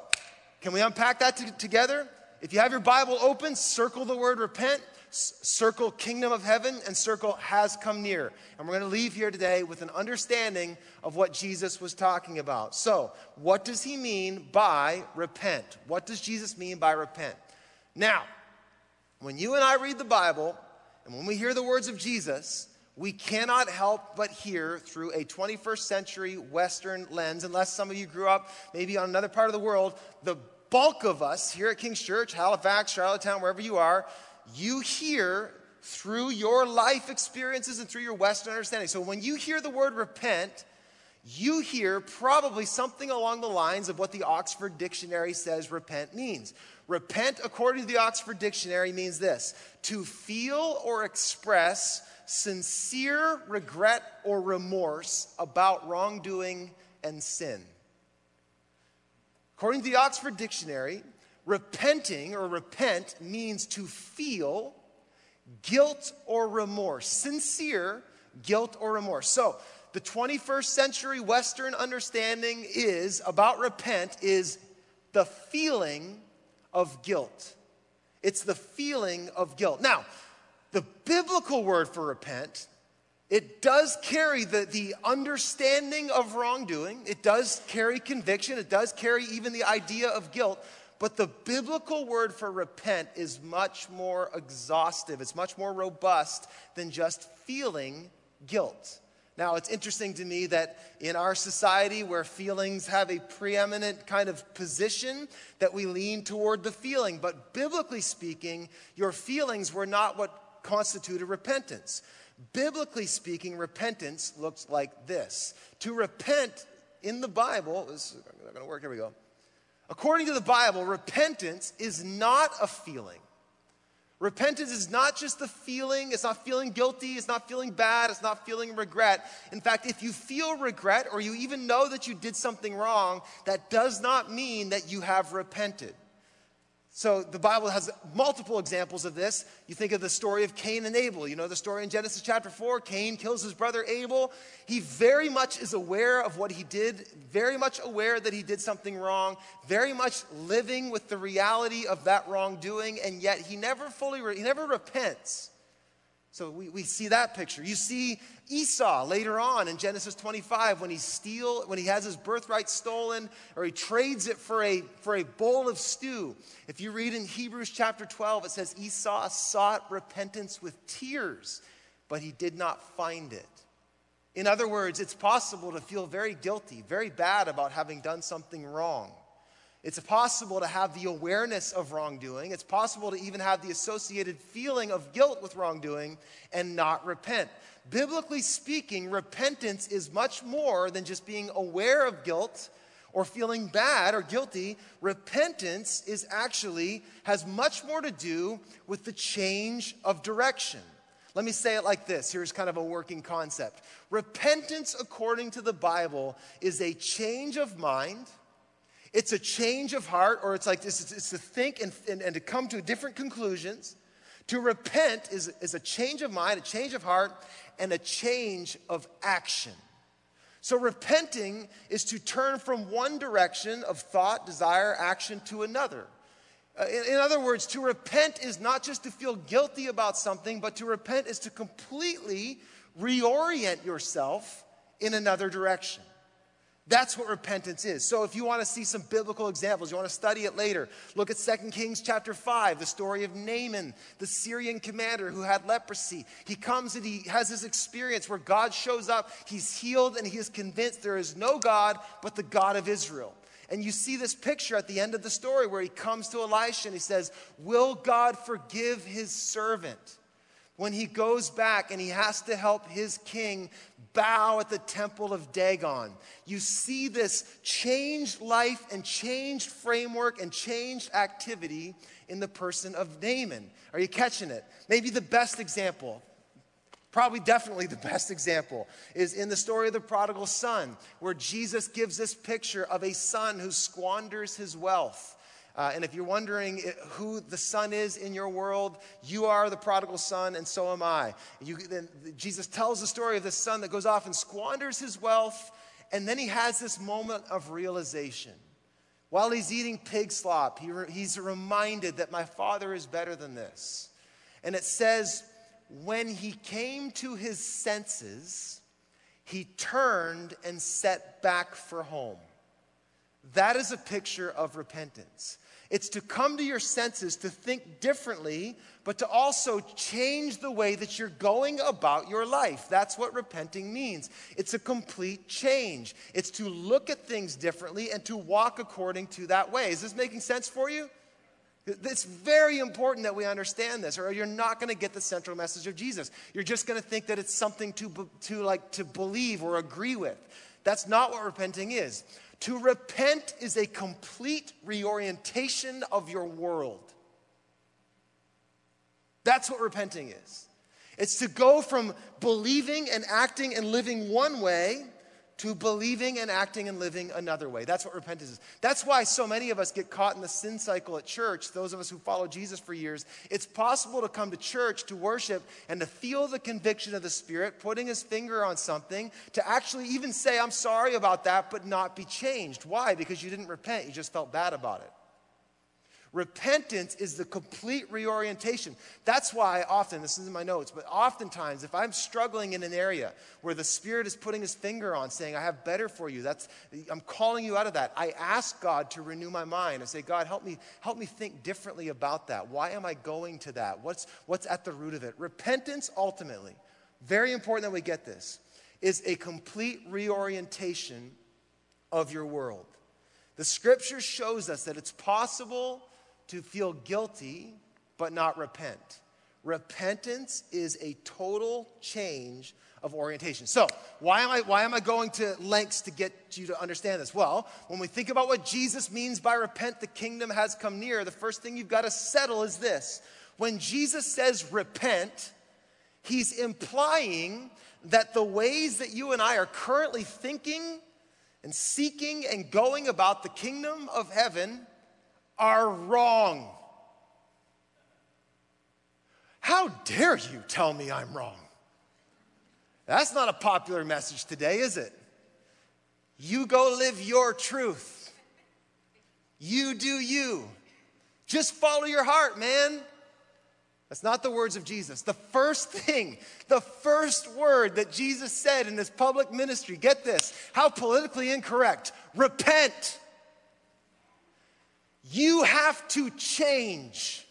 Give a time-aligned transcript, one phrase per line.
[0.61, 2.09] can we unpack that t- together?
[2.41, 6.97] If you have your Bible open, circle the word repent, circle kingdom of heaven, and
[6.97, 8.33] circle has come near.
[8.59, 12.39] And we're going to leave here today with an understanding of what Jesus was talking
[12.39, 12.75] about.
[12.75, 15.79] So, what does he mean by repent?
[15.87, 17.35] What does Jesus mean by repent?
[17.95, 18.23] Now,
[19.21, 20.57] when you and I read the Bible,
[21.05, 25.25] and when we hear the words of Jesus, we cannot help but hear through a
[25.25, 29.53] 21st century Western lens, unless some of you grew up maybe on another part of
[29.53, 30.37] the world, the
[30.71, 34.07] bulk of us here at King's Church, Halifax, Charlottetown, wherever you are,
[34.55, 35.53] you hear
[35.83, 38.89] through your life experiences and through your Western understanding.
[38.89, 40.65] So when you hear the word repent,
[41.25, 46.55] you hear probably something along the lines of what the Oxford Dictionary says repent means.
[46.89, 54.41] Repent, according to the Oxford Dictionary, means this to feel or express sincere regret or
[54.41, 56.71] remorse about wrongdoing
[57.05, 57.61] and sin.
[59.57, 61.03] According to the Oxford Dictionary,
[61.51, 64.73] repenting or repent means to feel
[65.63, 68.05] guilt or remorse, sincere
[68.45, 69.29] guilt or remorse.
[69.29, 69.57] So,
[69.93, 74.59] the 21st century Western understanding is about repent is
[75.13, 76.21] the feeling
[76.73, 77.55] of guilt.
[78.23, 79.81] It's the feeling of guilt.
[79.81, 80.05] Now,
[80.71, 82.69] the biblical word for repent
[83.29, 89.25] It does carry the, the understanding of wrongdoing, it does carry conviction, it does carry
[89.33, 90.65] even the idea of guilt.
[91.01, 96.91] But the biblical word for repent is much more exhaustive, it's much more robust than
[96.91, 98.11] just feeling
[98.47, 99.01] guilt.
[99.39, 104.29] Now, it's interesting to me that in our society where feelings have a preeminent kind
[104.29, 105.27] of position,
[105.61, 107.17] that we lean toward the feeling.
[107.17, 112.03] But biblically speaking, your feelings were not what constituted repentance.
[112.53, 115.55] Biblically speaking, repentance looks like this.
[115.79, 116.67] To repent
[117.03, 119.15] in the Bible, this is not going to work, here we go.
[119.91, 123.19] According to the Bible, repentance is not a feeling.
[124.21, 128.23] Repentance is not just the feeling, it's not feeling guilty, it's not feeling bad, it's
[128.23, 129.25] not feeling regret.
[129.51, 133.23] In fact, if you feel regret or you even know that you did something wrong,
[133.47, 135.95] that does not mean that you have repented.
[137.01, 139.47] So the Bible has multiple examples of this.
[139.67, 141.27] You think of the story of Cain and Abel.
[141.27, 142.79] You know the story in Genesis chapter 4.
[142.81, 144.33] Cain kills his brother Abel.
[144.67, 148.61] He very much is aware of what he did, very much aware that he did
[148.61, 153.89] something wrong, very much living with the reality of that wrongdoing, and yet he never
[153.89, 155.50] fully, re- he never repents.
[156.33, 157.63] So we, we see that picture.
[157.65, 162.17] You see Esau later on in Genesis 25 when he steal when he has his
[162.17, 166.37] birthright stolen or he trades it for a for a bowl of stew.
[166.69, 171.63] If you read in Hebrews chapter 12 it says Esau sought repentance with tears,
[172.09, 173.47] but he did not find it.
[174.37, 178.65] In other words, it's possible to feel very guilty, very bad about having done something
[178.65, 179.11] wrong.
[179.83, 182.51] It's possible to have the awareness of wrongdoing.
[182.51, 186.19] It's possible to even have the associated feeling of guilt with wrongdoing
[186.53, 187.49] and not repent.
[187.89, 192.69] Biblically speaking, repentance is much more than just being aware of guilt
[193.15, 194.77] or feeling bad or guilty.
[195.01, 200.81] Repentance is actually has much more to do with the change of direction.
[201.35, 202.31] Let me say it like this.
[202.31, 203.83] Here's kind of a working concept.
[204.11, 208.27] Repentance, according to the Bible, is a change of mind
[209.13, 212.35] it's a change of heart, or it's like this, it's to think and, and, and
[212.35, 213.97] to come to different conclusions.
[214.49, 217.33] To repent is, is a change of mind, a change of heart,
[217.79, 219.73] and a change of action.
[220.61, 226.07] So, repenting is to turn from one direction of thought, desire, action to another.
[226.79, 230.61] Uh, in, in, other words, to repent is not just to feel guilty about something,
[230.61, 232.61] but to repent is to completely
[233.01, 234.65] reorient yourself
[235.01, 236.03] in another direction.
[236.91, 238.05] That's what repentance is.
[238.05, 240.89] So if you want to see some biblical examples, you want to study it later,
[241.15, 245.65] look at 2 Kings chapter 5, the story of Naaman, the Syrian commander who had
[245.69, 246.27] leprosy.
[246.47, 250.37] He comes and he has this experience where God shows up, he's healed, and he
[250.37, 253.35] is convinced there is no God but the God of Israel.
[253.71, 256.41] And you see this picture at the end of the story where he comes to
[256.41, 260.19] Elisha and he says, Will God forgive his servant?
[260.81, 263.69] when he goes back and he has to help his king
[264.13, 266.13] bow at the temple of Dagon.
[266.45, 271.95] You see this changed life and changed framework and changed activity
[272.29, 273.71] in the person of Naaman.
[273.93, 274.65] Are you catching it?
[274.89, 276.23] Maybe the best example,
[277.13, 281.89] probably definitely the best example, is in the story of the prodigal son, where Jesus
[281.89, 285.37] gives this picture of a son who squanders his wealth.
[285.77, 289.77] Uh, and if you're wondering who the son is in your world, you are the
[289.77, 291.35] prodigal son, and so am I.
[291.63, 291.79] You,
[292.37, 295.71] Jesus tells the story of this son that goes off and squanders his wealth,
[296.13, 298.53] and then he has this moment of realization.
[299.31, 303.55] While he's eating pig slop, he re- he's reminded that my father is better than
[303.55, 304.09] this.
[304.65, 305.45] And it says,
[306.03, 308.81] when he came to his senses,
[309.45, 312.39] he turned and set back for home.
[313.55, 315.59] That is a picture of repentance.
[315.91, 320.95] It's to come to your senses, to think differently, but to also change the way
[320.95, 322.87] that you're going about your life.
[322.89, 324.31] That's what repenting means.
[324.57, 326.15] It's a complete change.
[326.33, 329.91] It's to look at things differently and to walk according to that way.
[329.91, 331.11] Is this making sense for you?
[331.87, 335.57] It's very important that we understand this, or you're not going to get the central
[335.57, 336.31] message of Jesus.
[336.55, 340.15] You're just going to think that it's something to, to, like, to believe or agree
[340.15, 340.39] with.
[340.85, 342.23] That's not what repenting is.
[342.61, 347.13] To repent is a complete reorientation of your world.
[349.45, 350.67] That's what repenting is.
[351.17, 355.05] It's to go from believing and acting and living one way
[355.61, 357.85] to believing and acting and living another way.
[357.85, 358.61] That's what repentance is.
[358.81, 361.93] That's why so many of us get caught in the sin cycle at church, those
[361.93, 363.27] of us who follow Jesus for years.
[363.51, 367.29] It's possible to come to church to worship and to feel the conviction of the
[367.29, 371.87] Spirit, putting his finger on something, to actually even say, I'm sorry about that, but
[371.87, 372.87] not be changed.
[372.87, 373.15] Why?
[373.15, 375.13] Because you didn't repent, you just felt bad about it.
[376.33, 378.95] Repentance is the complete reorientation.
[379.25, 382.93] That's why often, this is in my notes, but oftentimes if I'm struggling in an
[382.93, 383.33] area
[383.63, 386.69] where the Spirit is putting his finger on saying, I have better for you, that's
[387.11, 388.13] I'm calling you out of that.
[388.17, 390.03] I ask God to renew my mind.
[390.03, 392.69] I say, God, help me, help me think differently about that.
[392.69, 393.99] Why am I going to that?
[394.05, 395.35] What's what's at the root of it?
[395.37, 396.77] Repentance ultimately,
[397.23, 398.61] very important that we get this,
[399.03, 401.33] is a complete reorientation
[402.13, 402.87] of your world.
[403.57, 406.03] The scripture shows us that it's possible
[406.51, 407.75] to feel guilty
[408.19, 409.21] but not repent.
[409.63, 413.67] Repentance is a total change of orientation.
[413.67, 413.87] So,
[414.19, 417.35] why am, I, why am I going to lengths to get you to understand this?
[417.35, 421.25] Well, when we think about what Jesus means by repent, the kingdom has come near,
[421.25, 423.23] the first thing you've got to settle is this.
[423.57, 425.53] When Jesus says repent,
[426.23, 427.71] he's implying
[428.07, 431.01] that the ways that you and I are currently thinking
[431.63, 434.87] and seeking and going about the kingdom of heaven
[435.61, 436.69] are wrong.
[439.61, 441.59] How dare you tell me I'm wrong?
[443.07, 445.13] That's not a popular message today, is it?
[446.39, 448.33] You go live your truth.
[449.59, 450.65] You do you.
[451.47, 453.01] Just follow your heart, man.
[454.09, 455.23] That's not the words of Jesus.
[455.23, 460.53] The first thing, the first word that Jesus said in his public ministry, get this,
[460.73, 463.20] how politically incorrect repent.
[465.31, 467.47] You have to change.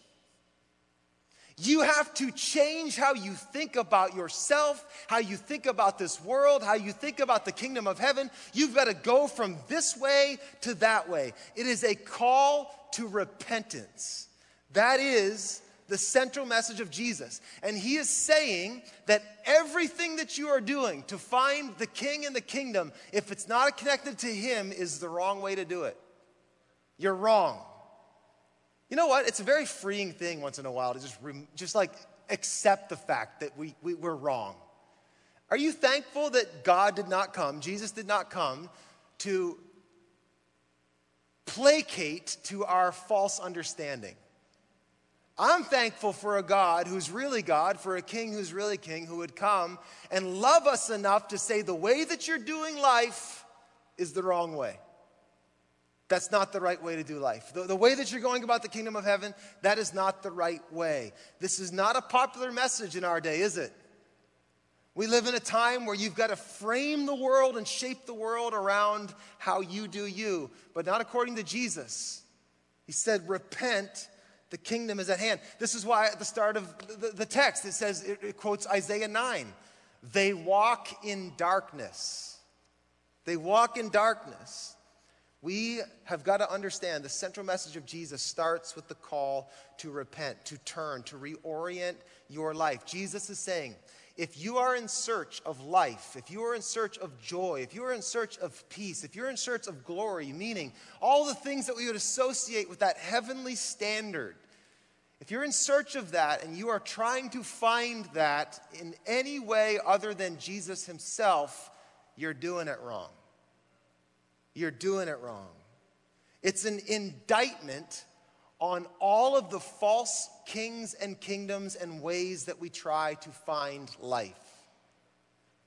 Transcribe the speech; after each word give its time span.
You 1.56 1.80
have 1.80 2.12
to 2.14 2.30
change 2.30 2.96
how 2.96 3.14
you 3.14 3.32
think 3.32 3.76
about 3.76 4.14
yourself, 4.14 4.84
how 5.08 5.18
you 5.18 5.36
think 5.36 5.66
about 5.66 5.98
this 5.98 6.22
world, 6.22 6.62
how 6.62 6.74
you 6.74 6.92
think 6.92 7.20
about 7.20 7.44
the 7.44 7.52
kingdom 7.52 7.86
of 7.86 7.98
heaven. 7.98 8.30
You've 8.52 8.74
got 8.74 8.86
to 8.86 8.94
go 8.94 9.26
from 9.26 9.56
this 9.68 9.96
way 9.96 10.38
to 10.62 10.74
that 10.76 11.08
way. 11.08 11.32
It 11.56 11.66
is 11.66 11.84
a 11.84 11.94
call 11.94 12.74
to 12.92 13.06
repentance. 13.06 14.28
That 14.72 15.00
is 15.00 15.60
the 15.88 15.98
central 15.98 16.46
message 16.46 16.80
of 16.80 16.90
Jesus. 16.90 17.40
And 17.62 17.76
he 17.76 17.96
is 17.96 18.08
saying 18.08 18.82
that 19.06 19.22
everything 19.44 20.16
that 20.16 20.38
you 20.38 20.48
are 20.48 20.60
doing 20.60 21.02
to 21.04 21.18
find 21.18 21.76
the 21.78 21.86
king 21.86 22.24
and 22.24 22.34
the 22.34 22.40
kingdom, 22.40 22.92
if 23.12 23.32
it's 23.32 23.48
not 23.48 23.76
connected 23.76 24.18
to 24.18 24.28
him, 24.28 24.70
is 24.70 24.98
the 24.98 25.08
wrong 25.08 25.42
way 25.42 25.54
to 25.56 25.64
do 25.64 25.84
it. 25.84 25.96
You're 26.96 27.14
wrong. 27.14 27.58
You 28.90 28.96
know 28.96 29.06
what? 29.06 29.26
It's 29.28 29.40
a 29.40 29.44
very 29.44 29.64
freeing 29.66 30.12
thing 30.12 30.40
once 30.40 30.58
in 30.58 30.66
a 30.66 30.72
while 30.72 30.92
to 30.94 31.00
just, 31.00 31.16
just 31.54 31.74
like 31.76 31.92
accept 32.28 32.88
the 32.88 32.96
fact 32.96 33.40
that 33.40 33.56
we, 33.56 33.74
we, 33.82 33.94
we're 33.94 34.14
wrong. 34.14 34.56
Are 35.48 35.56
you 35.56 35.72
thankful 35.72 36.30
that 36.30 36.64
God 36.64 36.96
did 36.96 37.08
not 37.08 37.32
come, 37.32 37.60
Jesus 37.60 37.92
did 37.92 38.06
not 38.06 38.30
come 38.30 38.68
to 39.18 39.58
placate 41.46 42.36
to 42.44 42.64
our 42.64 42.92
false 42.92 43.38
understanding? 43.38 44.16
I'm 45.38 45.64
thankful 45.64 46.12
for 46.12 46.36
a 46.36 46.42
God 46.42 46.86
who's 46.86 47.10
really 47.10 47.42
God, 47.42 47.80
for 47.80 47.96
a 47.96 48.02
king 48.02 48.32
who's 48.32 48.52
really 48.52 48.76
king, 48.76 49.06
who 49.06 49.16
would 49.18 49.34
come 49.34 49.78
and 50.10 50.34
love 50.40 50.66
us 50.66 50.90
enough 50.90 51.28
to 51.28 51.38
say 51.38 51.62
the 51.62 51.74
way 51.74 52.04
that 52.04 52.28
you're 52.28 52.38
doing 52.38 52.76
life 52.76 53.44
is 53.96 54.12
the 54.12 54.22
wrong 54.22 54.54
way. 54.54 54.78
That's 56.10 56.32
not 56.32 56.52
the 56.52 56.60
right 56.60 56.82
way 56.82 56.96
to 56.96 57.04
do 57.04 57.20
life. 57.20 57.52
The, 57.54 57.62
the, 57.62 57.76
way 57.76 57.94
that 57.94 58.10
you're 58.10 58.20
going 58.20 58.42
about 58.42 58.62
the 58.62 58.68
kingdom 58.68 58.96
of 58.96 59.04
heaven, 59.04 59.32
that 59.62 59.78
is 59.78 59.94
not 59.94 60.24
the 60.24 60.32
right 60.32 60.60
way. 60.72 61.12
This 61.38 61.60
is 61.60 61.72
not 61.72 61.94
a 61.96 62.02
popular 62.02 62.50
message 62.50 62.96
in 62.96 63.04
our 63.04 63.20
day, 63.20 63.40
is 63.40 63.56
it? 63.56 63.72
We 64.96 65.06
live 65.06 65.28
in 65.28 65.36
a 65.36 65.40
time 65.40 65.86
where 65.86 65.94
you've 65.94 66.16
got 66.16 66.30
to 66.30 66.36
frame 66.36 67.06
the 67.06 67.14
world 67.14 67.56
and 67.56 67.66
shape 67.66 68.06
the 68.06 68.12
world 68.12 68.54
around 68.54 69.14
how 69.38 69.60
you 69.60 69.86
do 69.86 70.04
you, 70.04 70.50
but 70.74 70.84
not 70.84 71.00
according 71.00 71.36
to 71.36 71.44
Jesus. 71.44 72.22
He 72.86 72.92
said, 72.92 73.28
Repent, 73.28 74.08
the 74.50 74.58
kingdom 74.58 74.98
is 74.98 75.10
at 75.10 75.20
hand. 75.20 75.38
This 75.60 75.76
is 75.76 75.86
why 75.86 76.06
at 76.06 76.18
the 76.18 76.24
start 76.24 76.56
of 76.56 76.76
the, 77.00 77.12
the 77.14 77.24
text 77.24 77.64
it 77.64 77.72
says, 77.72 78.02
it, 78.02 78.18
it 78.20 78.36
quotes 78.36 78.66
Isaiah 78.66 79.06
9. 79.06 79.46
They 80.12 80.34
walk 80.34 80.88
in 81.04 81.34
darkness. 81.36 82.40
They 83.26 83.36
walk 83.36 83.76
in 83.76 83.90
darkness. 83.90 84.74
We 85.42 85.80
have 86.04 86.22
got 86.22 86.38
to 86.38 86.52
understand 86.52 87.02
the 87.02 87.08
central 87.08 87.46
message 87.46 87.76
of 87.76 87.86
Jesus 87.86 88.20
starts 88.20 88.76
with 88.76 88.88
the 88.88 88.94
call 88.94 89.50
to 89.78 89.90
repent, 89.90 90.44
to 90.46 90.58
turn, 90.58 91.02
to 91.04 91.16
reorient 91.16 91.96
your 92.28 92.52
life. 92.52 92.84
Jesus 92.84 93.30
is 93.30 93.38
saying, 93.38 93.74
if 94.18 94.38
you 94.38 94.58
are 94.58 94.76
in 94.76 94.86
search 94.86 95.40
of 95.46 95.64
life, 95.64 96.14
if 96.14 96.30
you 96.30 96.42
are 96.42 96.54
in 96.54 96.60
search 96.60 96.98
of 96.98 97.18
joy, 97.22 97.60
if 97.62 97.74
you 97.74 97.82
are 97.84 97.94
in 97.94 98.02
search 98.02 98.36
of 98.38 98.68
peace, 98.68 99.02
if 99.02 99.16
you're 99.16 99.30
in 99.30 99.36
search 99.38 99.66
of 99.66 99.82
glory, 99.82 100.30
meaning 100.30 100.74
all 101.00 101.24
the 101.24 101.34
things 101.34 101.66
that 101.66 101.76
we 101.76 101.86
would 101.86 101.96
associate 101.96 102.68
with 102.68 102.80
that 102.80 102.98
heavenly 102.98 103.54
standard, 103.54 104.36
if 105.20 105.30
you're 105.30 105.44
in 105.44 105.52
search 105.52 105.96
of 105.96 106.12
that 106.12 106.44
and 106.44 106.54
you 106.54 106.68
are 106.68 106.80
trying 106.80 107.30
to 107.30 107.42
find 107.42 108.04
that 108.12 108.60
in 108.78 108.94
any 109.06 109.38
way 109.38 109.78
other 109.86 110.12
than 110.12 110.38
Jesus 110.38 110.84
himself, 110.84 111.70
you're 112.14 112.34
doing 112.34 112.68
it 112.68 112.78
wrong 112.82 113.08
you're 114.54 114.70
doing 114.70 115.08
it 115.08 115.18
wrong. 115.20 115.48
It's 116.42 116.64
an 116.64 116.80
indictment 116.88 118.04
on 118.58 118.86
all 118.98 119.36
of 119.36 119.50
the 119.50 119.60
false 119.60 120.28
kings 120.46 120.94
and 120.94 121.18
kingdoms 121.18 121.76
and 121.76 122.02
ways 122.02 122.44
that 122.44 122.60
we 122.60 122.68
try 122.68 123.14
to 123.14 123.30
find 123.30 123.90
life. 124.00 124.34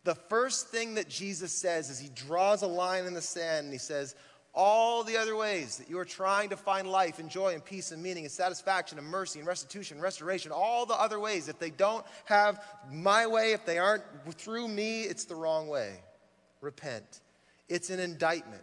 The 0.04 0.15
first 0.15 0.67
thing 0.67 0.96
that 0.96 1.10
Jesus 1.10 1.52
says 1.52 1.89
is 1.89 2.00
he 2.00 2.10
draws 2.10 2.62
a 2.62 2.67
line 2.67 3.06
in 3.06 3.13
the 3.13 3.22
sand 3.22 3.65
and 3.65 3.74
he 3.74 3.80
says, 3.80 4.15
all 4.56 5.04
the 5.04 5.17
other 5.17 5.36
ways 5.36 5.78
that 5.78 5.89
you 5.89 5.98
are 5.98 6.06
trying 6.06 6.50
to 6.50 6.58
find 6.58 6.88
life 6.88 7.17
and 7.17 7.30
joy 7.30 7.54
and 7.54 7.65
peace 7.65 7.91
and 7.91 8.04
meaning 8.04 8.24
and 8.24 8.32
satisfaction 8.32 9.00
and 9.00 9.08
mercy 9.08 9.39
and 9.39 9.48
restitution 9.48 9.98
and 9.98 10.04
restoration, 10.04 10.52
all 10.52 10.86
the 10.86 10.93
other 10.93 11.19
ways, 11.19 11.48
if 11.48 11.58
they 11.58 11.72
don't 11.72 12.06
have 12.26 12.63
my 12.91 13.26
way, 13.26 13.54
if 13.54 13.65
they 13.65 13.80
aren't 13.80 14.04
through 14.36 14.67
me, 14.67 15.04
it's 15.04 15.26
the 15.26 15.34
wrong 15.34 15.67
way. 15.67 15.96
Repent. 16.62 17.22
It's 17.67 17.89
an 17.89 18.00
indictment 18.00 18.62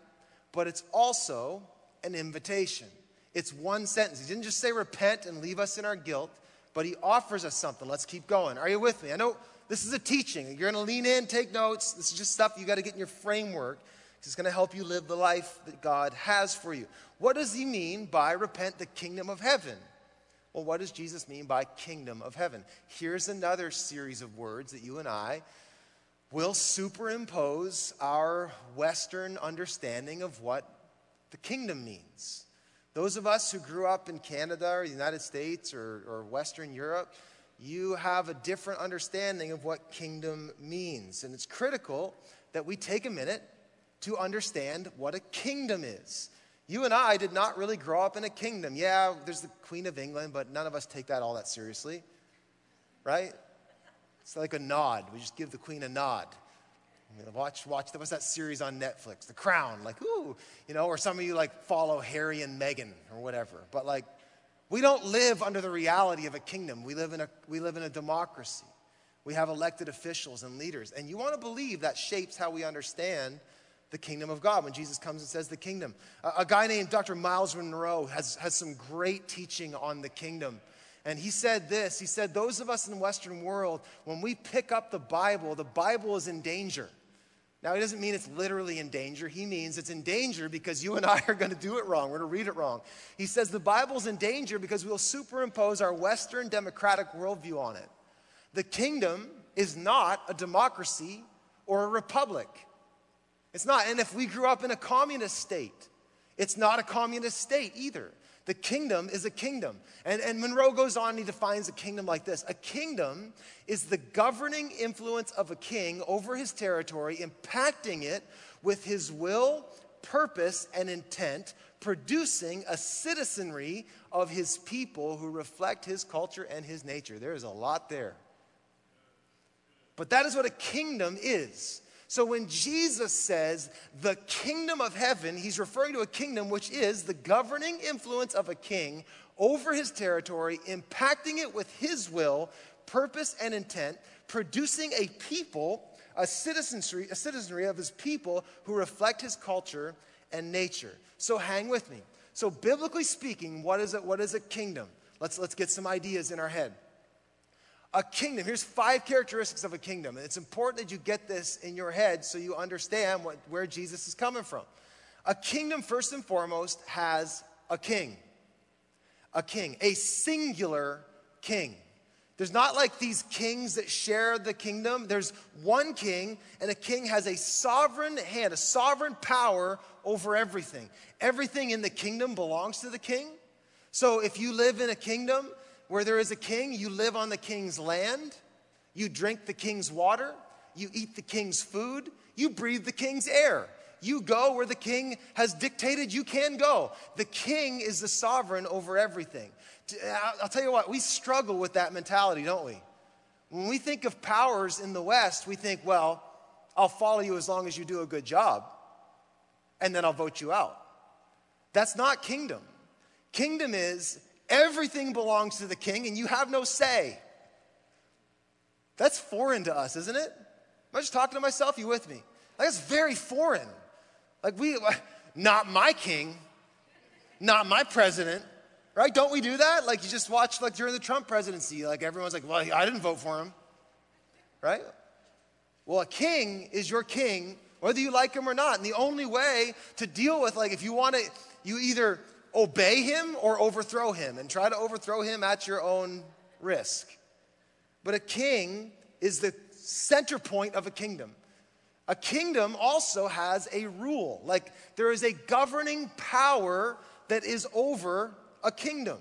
but 0.52 0.66
it's 0.66 0.82
also 0.92 1.62
an 2.04 2.14
invitation. 2.14 2.88
It's 3.34 3.52
one 3.52 3.86
sentence. 3.86 4.20
He 4.20 4.26
didn't 4.26 4.44
just 4.44 4.58
say 4.58 4.72
repent 4.72 5.26
and 5.26 5.40
leave 5.40 5.58
us 5.58 5.78
in 5.78 5.84
our 5.84 5.96
guilt, 5.96 6.30
but 6.74 6.84
he 6.84 6.96
offers 7.02 7.44
us 7.44 7.54
something. 7.54 7.88
Let's 7.88 8.04
keep 8.04 8.26
going. 8.26 8.58
Are 8.58 8.68
you 8.68 8.80
with 8.80 9.02
me? 9.02 9.12
I 9.12 9.16
know 9.16 9.36
this 9.68 9.84
is 9.84 9.92
a 9.92 9.98
teaching. 9.98 10.48
You're 10.48 10.72
going 10.72 10.74
to 10.74 10.80
lean 10.80 11.06
in, 11.06 11.26
take 11.26 11.52
notes. 11.52 11.92
This 11.92 12.10
is 12.10 12.18
just 12.18 12.32
stuff 12.32 12.54
you 12.58 12.66
got 12.66 12.76
to 12.76 12.82
get 12.82 12.92
in 12.92 12.98
your 12.98 13.06
framework. 13.06 13.78
It's 14.18 14.34
going 14.34 14.44
to 14.44 14.50
help 14.50 14.74
you 14.74 14.84
live 14.84 15.06
the 15.06 15.16
life 15.16 15.60
that 15.66 15.80
God 15.80 16.12
has 16.14 16.54
for 16.54 16.74
you. 16.74 16.86
What 17.18 17.36
does 17.36 17.54
he 17.54 17.64
mean 17.64 18.06
by 18.06 18.32
repent 18.32 18.78
the 18.78 18.86
kingdom 18.86 19.30
of 19.30 19.40
heaven? 19.40 19.76
Well, 20.52 20.64
what 20.64 20.80
does 20.80 20.90
Jesus 20.90 21.28
mean 21.28 21.46
by 21.46 21.64
kingdom 21.64 22.20
of 22.22 22.34
heaven? 22.34 22.64
Here's 22.88 23.28
another 23.28 23.70
series 23.70 24.20
of 24.20 24.36
words 24.36 24.72
that 24.72 24.82
you 24.82 24.98
and 24.98 25.06
I 25.06 25.42
will 26.32 26.54
superimpose 26.54 27.92
our 28.00 28.52
Western 28.76 29.36
understanding 29.38 30.22
of 30.22 30.40
what 30.40 30.64
the 31.30 31.36
kingdom 31.38 31.84
means. 31.84 32.44
Those 32.94 33.16
of 33.16 33.26
us 33.26 33.50
who 33.50 33.58
grew 33.58 33.86
up 33.86 34.08
in 34.08 34.18
Canada 34.18 34.70
or 34.70 34.84
the 34.84 34.92
United 34.92 35.22
States 35.22 35.74
or, 35.74 36.04
or 36.06 36.24
Western 36.24 36.72
Europe, 36.72 37.14
you 37.58 37.94
have 37.96 38.28
a 38.28 38.34
different 38.34 38.80
understanding 38.80 39.52
of 39.52 39.64
what 39.64 39.90
kingdom 39.90 40.50
means. 40.60 41.24
And 41.24 41.34
it's 41.34 41.46
critical 41.46 42.14
that 42.52 42.64
we 42.64 42.76
take 42.76 43.06
a 43.06 43.10
minute 43.10 43.42
to 44.02 44.16
understand 44.16 44.90
what 44.96 45.14
a 45.14 45.20
kingdom 45.20 45.84
is. 45.84 46.30
You 46.68 46.84
and 46.84 46.94
I 46.94 47.16
did 47.16 47.32
not 47.32 47.58
really 47.58 47.76
grow 47.76 48.02
up 48.02 48.16
in 48.16 48.24
a 48.24 48.30
kingdom. 48.30 48.76
Yeah, 48.76 49.14
there's 49.24 49.40
the 49.40 49.50
Queen 49.62 49.86
of 49.86 49.98
England, 49.98 50.32
but 50.32 50.50
none 50.50 50.66
of 50.66 50.74
us 50.74 50.86
take 50.86 51.06
that 51.06 51.22
all 51.22 51.34
that 51.34 51.48
seriously, 51.48 52.02
right? 53.04 53.32
It's 54.22 54.36
like 54.36 54.54
a 54.54 54.58
nod. 54.58 55.06
We 55.12 55.20
just 55.20 55.36
give 55.36 55.50
the 55.50 55.58
queen 55.58 55.82
a 55.82 55.88
nod. 55.88 56.26
Watch, 57.34 57.66
watch, 57.66 57.90
what's 57.92 58.10
that 58.10 58.22
series 58.22 58.62
on 58.62 58.78
Netflix? 58.78 59.26
The 59.26 59.32
Crown. 59.32 59.82
Like, 59.82 60.00
ooh, 60.02 60.36
you 60.68 60.74
know, 60.74 60.86
or 60.86 60.96
some 60.96 61.18
of 61.18 61.24
you 61.24 61.34
like 61.34 61.64
follow 61.64 61.98
Harry 61.98 62.42
and 62.42 62.60
Meghan 62.60 62.92
or 63.12 63.20
whatever. 63.20 63.64
But 63.72 63.84
like, 63.84 64.04
We 64.70 64.80
don't 64.80 65.04
live 65.04 65.42
under 65.42 65.60
the 65.60 65.68
reality 65.68 66.26
of 66.26 66.36
a 66.36 66.38
kingdom. 66.38 66.84
We 66.84 66.94
live 66.94 67.12
in 67.12 67.20
a, 67.20 67.28
we 67.48 67.58
live 67.58 67.76
in 67.76 67.82
a 67.82 67.90
democracy. 67.90 68.64
We 69.24 69.34
have 69.34 69.48
elected 69.48 69.88
officials 69.88 70.44
and 70.44 70.56
leaders. 70.58 70.92
And 70.92 71.08
you 71.08 71.18
want 71.18 71.34
to 71.34 71.40
believe 71.40 71.80
that 71.80 71.98
shapes 71.98 72.36
how 72.36 72.50
we 72.50 72.62
understand 72.62 73.40
the 73.90 73.98
kingdom 73.98 74.30
of 74.30 74.40
God 74.40 74.62
when 74.62 74.72
Jesus 74.72 74.96
comes 74.96 75.20
and 75.22 75.28
says 75.28 75.48
the 75.48 75.56
kingdom. 75.56 75.96
A, 76.22 76.30
a 76.38 76.44
guy 76.46 76.68
named 76.68 76.88
Dr. 76.88 77.16
Myles 77.16 77.56
Munroe 77.56 78.06
has, 78.06 78.36
has 78.36 78.54
some 78.54 78.74
great 78.88 79.26
teaching 79.26 79.74
on 79.74 80.00
the 80.02 80.08
kingdom. 80.08 80.60
And 81.04 81.18
he 81.18 81.30
said 81.30 81.68
this 81.68 81.98
He 81.98 82.06
said, 82.06 82.34
Those 82.34 82.60
of 82.60 82.70
us 82.70 82.86
in 82.86 82.94
the 82.94 83.00
Western 83.00 83.42
world, 83.42 83.80
when 84.04 84.20
we 84.20 84.34
pick 84.34 84.72
up 84.72 84.90
the 84.90 84.98
Bible, 84.98 85.54
the 85.54 85.64
Bible 85.64 86.16
is 86.16 86.28
in 86.28 86.40
danger. 86.40 86.88
Now, 87.62 87.74
he 87.74 87.80
doesn't 87.80 88.00
mean 88.00 88.14
it's 88.14 88.28
literally 88.28 88.78
in 88.78 88.88
danger. 88.88 89.28
He 89.28 89.44
means 89.44 89.76
it's 89.76 89.90
in 89.90 90.00
danger 90.00 90.48
because 90.48 90.82
you 90.82 90.96
and 90.96 91.04
I 91.04 91.22
are 91.28 91.34
going 91.34 91.50
to 91.50 91.56
do 91.56 91.76
it 91.76 91.84
wrong. 91.84 92.10
We're 92.10 92.18
going 92.18 92.30
to 92.30 92.36
read 92.38 92.46
it 92.46 92.56
wrong. 92.56 92.80
He 93.18 93.26
says 93.26 93.50
the 93.50 93.60
Bible's 93.60 94.06
in 94.06 94.16
danger 94.16 94.58
because 94.58 94.86
we'll 94.86 94.96
superimpose 94.96 95.82
our 95.82 95.92
Western 95.92 96.48
democratic 96.48 97.12
worldview 97.12 97.58
on 97.58 97.76
it. 97.76 97.88
The 98.54 98.62
kingdom 98.62 99.28
is 99.56 99.76
not 99.76 100.22
a 100.28 100.34
democracy 100.34 101.22
or 101.66 101.84
a 101.84 101.88
republic. 101.88 102.48
It's 103.52 103.66
not. 103.66 103.86
And 103.88 104.00
if 104.00 104.14
we 104.14 104.26
grew 104.26 104.46
up 104.46 104.64
in 104.64 104.70
a 104.70 104.76
communist 104.76 105.36
state, 105.36 105.88
it's 106.38 106.56
not 106.56 106.78
a 106.78 106.82
communist 106.82 107.38
state 107.38 107.72
either. 107.76 108.10
The 108.46 108.54
kingdom 108.54 109.08
is 109.12 109.24
a 109.24 109.30
kingdom. 109.30 109.76
And, 110.04 110.20
and 110.22 110.40
Munroe 110.40 110.72
goes 110.72 110.96
on 110.96 111.16
he 111.16 111.24
defines 111.24 111.68
a 111.68 111.72
kingdom 111.72 112.06
like 112.06 112.24
this 112.24 112.44
A 112.48 112.54
kingdom 112.54 113.32
is 113.66 113.84
the 113.84 113.98
governing 113.98 114.70
influence 114.70 115.30
of 115.32 115.50
a 115.50 115.56
king 115.56 116.02
over 116.06 116.36
his 116.36 116.52
territory, 116.52 117.16
impacting 117.16 118.02
it 118.02 118.24
with 118.62 118.84
his 118.84 119.12
will, 119.12 119.66
purpose, 120.02 120.68
and 120.74 120.88
intent, 120.88 121.54
producing 121.80 122.64
a 122.68 122.76
citizenry 122.76 123.86
of 124.12 124.30
his 124.30 124.58
people 124.58 125.16
who 125.16 125.30
reflect 125.30 125.84
his 125.84 126.04
culture 126.04 126.44
and 126.44 126.64
his 126.64 126.84
nature. 126.84 127.18
There 127.18 127.34
is 127.34 127.44
a 127.44 127.50
lot 127.50 127.88
there. 127.88 128.14
But 129.96 130.10
that 130.10 130.24
is 130.24 130.34
what 130.34 130.46
a 130.46 130.50
kingdom 130.50 131.18
is. 131.20 131.82
So 132.10 132.24
when 132.24 132.48
Jesus 132.48 133.12
says 133.12 133.70
the 134.02 134.16
kingdom 134.26 134.80
of 134.80 134.96
heaven, 134.96 135.36
he's 135.36 135.60
referring 135.60 135.92
to 135.92 136.00
a 136.00 136.06
kingdom 136.08 136.50
which 136.50 136.68
is 136.72 137.04
the 137.04 137.14
governing 137.14 137.78
influence 137.88 138.34
of 138.34 138.48
a 138.48 138.56
king 138.56 139.04
over 139.38 139.72
his 139.72 139.92
territory, 139.92 140.58
impacting 140.66 141.38
it 141.38 141.54
with 141.54 141.72
his 141.76 142.10
will, 142.10 142.50
purpose, 142.84 143.36
and 143.40 143.54
intent, 143.54 143.96
producing 144.26 144.90
a 144.98 145.06
people, 145.30 145.88
a 146.16 146.26
citizenry, 146.26 147.06
a 147.12 147.14
citizenry 147.14 147.66
of 147.66 147.76
his 147.76 147.92
people 147.92 148.44
who 148.64 148.74
reflect 148.74 149.22
his 149.22 149.36
culture 149.36 149.94
and 150.32 150.50
nature. 150.50 150.98
So 151.16 151.38
hang 151.38 151.68
with 151.68 151.88
me. 151.92 151.98
So 152.34 152.50
biblically 152.50 153.04
speaking, 153.04 153.62
what 153.62 153.78
is 153.78 153.94
it? 153.94 154.02
What 154.02 154.18
is 154.18 154.34
a 154.34 154.40
kingdom? 154.40 154.88
Let's, 155.20 155.38
let's 155.38 155.54
get 155.54 155.70
some 155.70 155.86
ideas 155.86 156.32
in 156.32 156.40
our 156.40 156.48
head. 156.48 156.72
A 157.92 158.02
kingdom, 158.04 158.44
here's 158.44 158.62
five 158.62 159.04
characteristics 159.04 159.64
of 159.64 159.72
a 159.72 159.78
kingdom. 159.78 160.16
And 160.16 160.24
it's 160.24 160.36
important 160.36 160.78
that 160.82 160.92
you 160.92 160.98
get 160.98 161.26
this 161.26 161.56
in 161.56 161.74
your 161.74 161.90
head 161.90 162.24
so 162.24 162.38
you 162.38 162.54
understand 162.54 163.24
what, 163.24 163.36
where 163.48 163.66
Jesus 163.66 164.06
is 164.06 164.14
coming 164.14 164.44
from. 164.44 164.62
A 165.26 165.34
kingdom, 165.34 165.82
first 165.82 166.12
and 166.12 166.24
foremost, 166.24 166.80
has 166.86 167.42
a 167.68 167.76
king. 167.76 168.16
A 169.34 169.42
king, 169.42 169.76
a 169.80 169.94
singular 169.94 171.00
king. 171.40 171.74
There's 172.36 172.52
not 172.52 172.74
like 172.74 172.98
these 172.98 173.22
kings 173.24 173.74
that 173.74 173.90
share 173.90 174.38
the 174.38 174.54
kingdom. 174.54 175.06
There's 175.06 175.32
one 175.62 175.92
king, 175.92 176.38
and 176.60 176.70
a 176.70 176.74
king 176.74 177.04
has 177.04 177.26
a 177.26 177.36
sovereign 177.36 178.16
hand, 178.16 178.54
a 178.54 178.56
sovereign 178.56 179.14
power 179.20 179.78
over 180.06 180.36
everything. 180.36 180.88
Everything 181.20 181.70
in 181.70 181.82
the 181.82 181.90
kingdom 181.90 182.34
belongs 182.34 182.78
to 182.78 182.88
the 182.88 182.98
king. 182.98 183.28
So 183.90 184.20
if 184.20 184.40
you 184.40 184.54
live 184.54 184.80
in 184.80 184.88
a 184.88 184.94
kingdom, 184.94 185.48
where 185.90 186.04
there 186.04 186.20
is 186.20 186.30
a 186.30 186.36
king, 186.36 186.72
you 186.72 186.88
live 186.88 187.16
on 187.16 187.30
the 187.30 187.36
king's 187.36 187.76
land, 187.76 188.36
you 188.94 189.08
drink 189.08 189.44
the 189.44 189.52
king's 189.52 189.90
water, 189.90 190.32
you 190.76 190.88
eat 190.94 191.16
the 191.16 191.22
king's 191.22 191.60
food, 191.60 192.10
you 192.36 192.48
breathe 192.48 192.84
the 192.84 192.92
king's 192.92 193.26
air. 193.26 193.68
You 194.00 194.22
go 194.22 194.54
where 194.54 194.66
the 194.66 194.76
king 194.76 195.18
has 195.34 195.52
dictated 195.52 196.12
you 196.12 196.22
can 196.22 196.56
go. 196.56 196.92
The 197.16 197.24
king 197.24 197.80
is 197.80 198.00
the 198.00 198.06
sovereign 198.06 198.68
over 198.68 198.96
everything. 198.96 199.50
I'll 200.40 200.48
tell 200.48 200.62
you 200.62 200.70
what, 200.70 200.88
we 200.88 201.00
struggle 201.00 201.58
with 201.58 201.72
that 201.72 201.92
mentality, 201.92 202.44
don't 202.44 202.64
we? 202.64 202.80
When 203.48 203.66
we 203.66 203.78
think 203.78 204.04
of 204.04 204.22
powers 204.22 204.78
in 204.78 204.92
the 204.92 205.02
West, 205.02 205.48
we 205.48 205.56
think, 205.56 205.80
well, 205.84 206.22
I'll 206.76 206.88
follow 206.88 207.20
you 207.20 207.36
as 207.36 207.48
long 207.48 207.66
as 207.66 207.76
you 207.76 207.84
do 207.84 208.02
a 208.02 208.06
good 208.06 208.24
job, 208.24 208.64
and 209.80 209.92
then 209.92 210.04
I'll 210.04 210.12
vote 210.12 210.40
you 210.40 210.52
out. 210.52 210.80
That's 211.72 211.96
not 211.96 212.22
kingdom. 212.22 212.62
Kingdom 213.32 213.74
is 213.74 214.20
Everything 214.50 215.12
belongs 215.12 215.58
to 215.58 215.66
the 215.66 215.76
king 215.76 216.06
and 216.06 216.18
you 216.18 216.26
have 216.26 216.50
no 216.50 216.64
say. 216.64 217.18
That's 218.96 219.18
foreign 219.18 219.64
to 219.64 219.74
us, 219.74 219.96
isn't 219.96 220.16
it? 220.16 220.28
Am 220.92 220.98
I 220.98 221.00
just 221.00 221.12
talking 221.12 221.36
to 221.36 221.40
myself? 221.40 221.78
You 221.78 221.86
with 221.86 222.08
me? 222.08 222.16
Like, 222.58 222.68
that's 222.68 222.80
very 222.80 223.14
foreign. 223.14 223.68
Like, 224.42 224.58
we, 224.58 224.76
not 225.34 225.70
my 225.70 225.92
king, 225.92 226.36
not 227.38 227.66
my 227.66 227.84
president, 227.84 228.44
right? 228.94 229.14
Don't 229.14 229.32
we 229.32 229.40
do 229.40 229.56
that? 229.56 229.86
Like, 229.86 230.02
you 230.02 230.10
just 230.10 230.28
watch, 230.28 230.60
like, 230.60 230.74
during 230.74 230.92
the 230.92 230.98
Trump 230.98 231.28
presidency, 231.28 231.86
like, 231.86 232.02
everyone's 232.02 232.34
like, 232.34 232.46
well, 232.46 232.58
I 232.74 232.84
didn't 232.84 233.00
vote 233.00 233.20
for 233.20 233.40
him, 233.40 233.54
right? 234.60 234.82
Well, 235.86 236.00
a 236.00 236.06
king 236.06 236.68
is 236.72 236.90
your 236.90 237.02
king, 237.02 237.56
whether 237.80 238.00
you 238.00 238.10
like 238.10 238.34
him 238.34 238.48
or 238.48 238.54
not. 238.54 238.76
And 238.76 238.84
the 238.84 238.94
only 238.94 239.26
way 239.26 239.72
to 239.96 240.06
deal 240.06 240.40
with, 240.42 240.56
like, 240.56 240.72
if 240.72 240.82
you 240.82 240.92
want 240.92 241.14
to, 241.14 241.22
you 241.64 241.78
either 241.78 242.20
obey 242.54 243.02
him 243.02 243.36
or 243.40 243.60
overthrow 243.60 244.12
him, 244.12 244.38
and 244.38 244.48
try 244.48 244.68
to 244.68 244.76
overthrow 244.76 245.22
him 245.22 245.42
at 245.42 245.66
your 245.66 245.82
own 245.82 246.22
risk. 246.60 247.08
But 248.04 248.14
a 248.14 248.18
king 248.18 248.92
is 249.20 249.40
the 249.40 249.54
center 249.72 250.38
point 250.38 250.74
of 250.74 250.86
a 250.86 250.90
kingdom. 250.90 251.34
A 252.08 252.14
kingdom 252.14 252.76
also 252.80 253.28
has 253.28 253.68
a 253.72 253.86
rule, 253.86 254.40
like 254.44 254.72
there 254.96 255.12
is 255.12 255.22
a 255.22 255.32
governing 255.32 256.10
power 256.16 256.96
that 257.28 257.44
is 257.44 257.66
over 257.72 258.34
a 258.64 258.72
kingdom. 258.72 259.18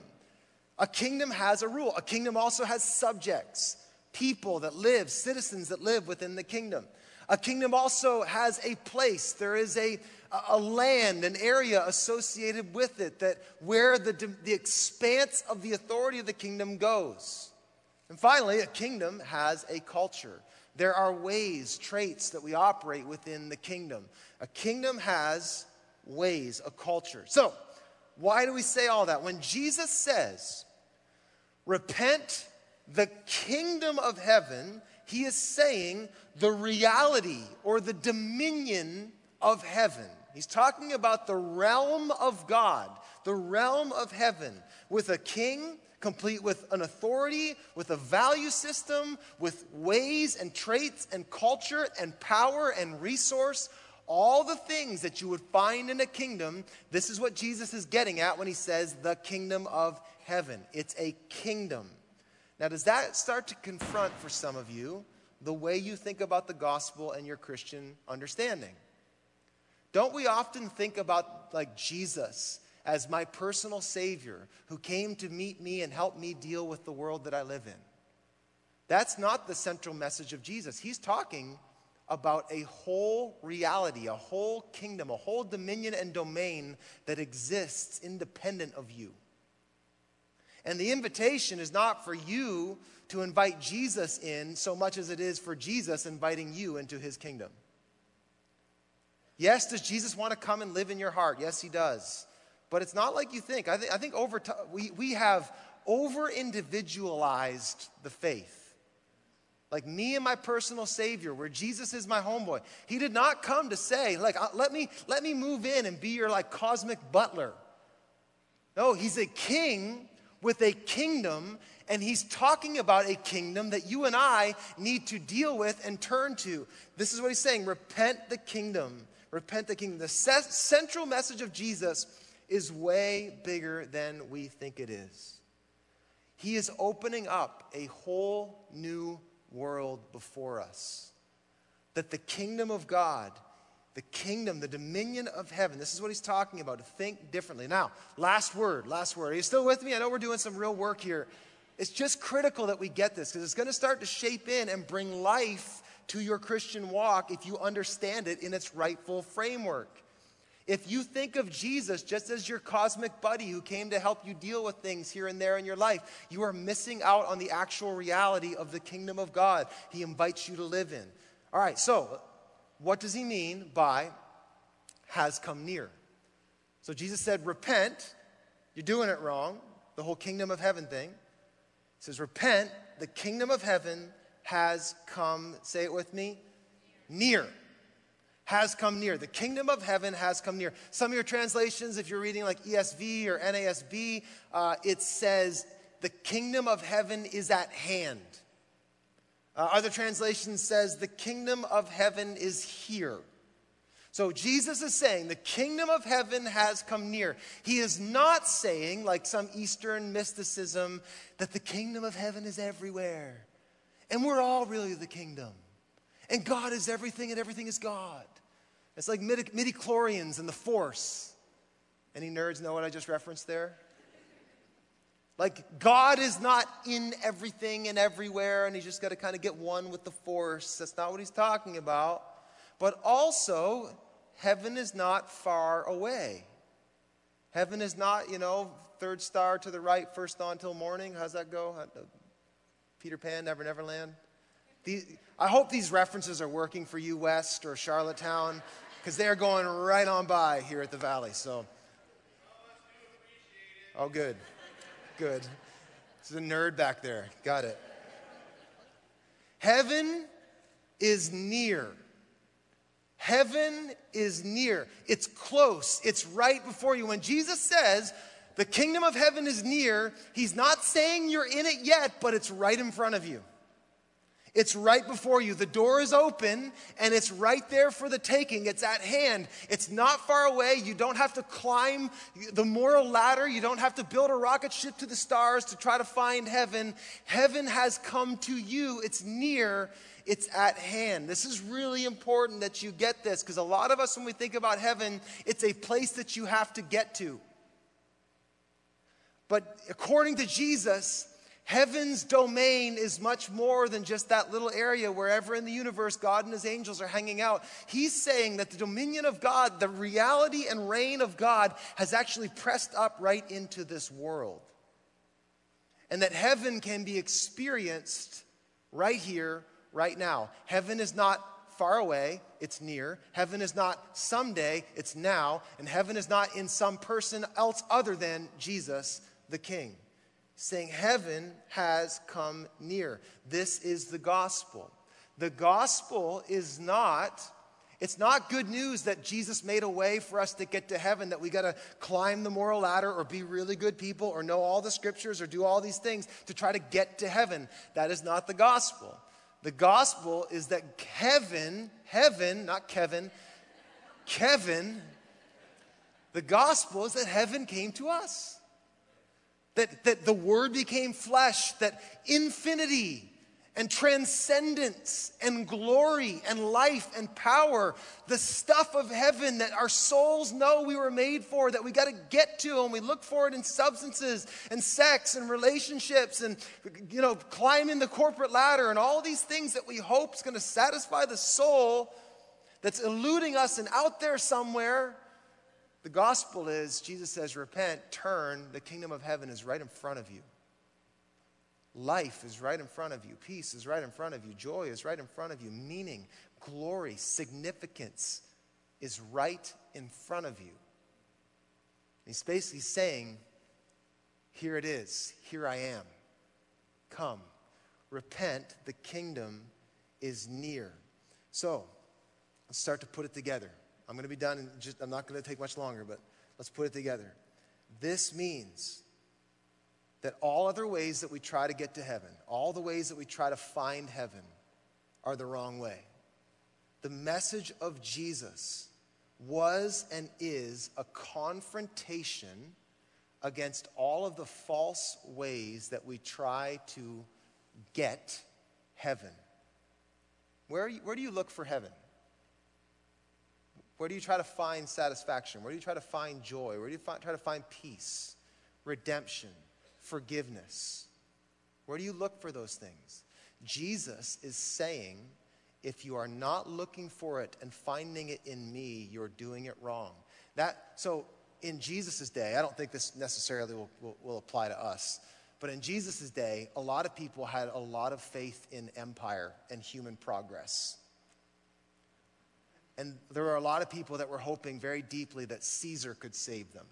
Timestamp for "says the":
58.54-59.15, 195.04-196.10, 200.64-201.08, 267.60-268.65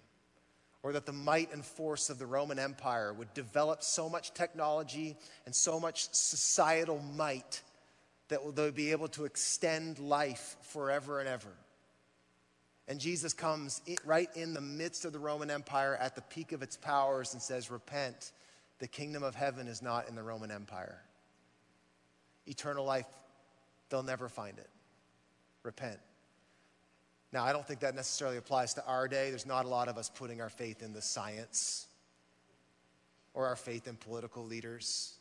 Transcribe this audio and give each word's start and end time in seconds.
or 0.82 0.94
that 0.94 1.04
the 1.04 1.12
might 1.12 1.52
and 1.52 1.62
force 1.62 2.08
of 2.08 2.18
the 2.18 2.24
Roman 2.24 2.58
Empire 2.58 3.12
would 3.12 3.34
develop 3.34 3.82
so 3.82 4.08
much 4.08 4.32
technology 4.32 5.16
and 5.44 5.54
so 5.54 5.78
much 5.78 6.08
societal 6.12 6.98
might 7.14 7.60
that 8.28 8.40
they 8.56 8.62
would 8.62 8.74
be 8.74 8.90
able 8.90 9.08
to 9.08 9.26
extend 9.26 9.98
life 9.98 10.56
forever 10.62 11.20
and 11.20 11.28
ever. 11.28 11.52
And 12.88 12.98
Jesus 12.98 13.34
comes 13.34 13.82
right 14.06 14.30
in 14.34 14.54
the 14.54 14.62
midst 14.62 15.04
of 15.04 15.12
the 15.12 15.18
Roman 15.18 15.50
Empire 15.50 15.94
at 15.94 16.14
the 16.14 16.22
peak 16.22 16.52
of 16.52 16.62
its 16.62 16.78
powers 16.78 17.34
and 17.34 17.42
says, 17.42 17.70
Repent, 17.70 18.32
the 18.78 18.88
kingdom 18.88 19.22
of 19.22 19.34
heaven 19.34 19.68
is 19.68 19.82
not 19.82 20.08
in 20.08 20.14
the 20.14 20.22
Roman 20.22 20.50
Empire. 20.50 21.02
Eternal 22.46 22.86
life, 22.86 23.04
they'll 23.90 24.02
never 24.02 24.30
find 24.30 24.56
it. 24.56 24.70
Repent. 25.68 25.98
Now, 27.30 27.44
I 27.44 27.52
don't 27.52 27.66
think 27.66 27.80
that 27.80 27.94
necessarily 27.94 28.38
applies 28.38 28.72
to 28.72 28.86
our 28.86 29.06
day. 29.06 29.28
There's 29.28 29.44
not 29.44 29.66
a 29.66 29.68
lot 29.68 29.88
of 29.88 29.98
us 29.98 30.08
putting 30.08 30.40
our 30.40 30.48
faith 30.48 30.82
in 30.82 30.94
the 30.94 31.02
science 31.02 31.86
or 33.34 33.44
our 33.46 33.54
faith 33.54 33.86
in 33.86 33.96
political 33.96 34.46
leaders 34.46 35.18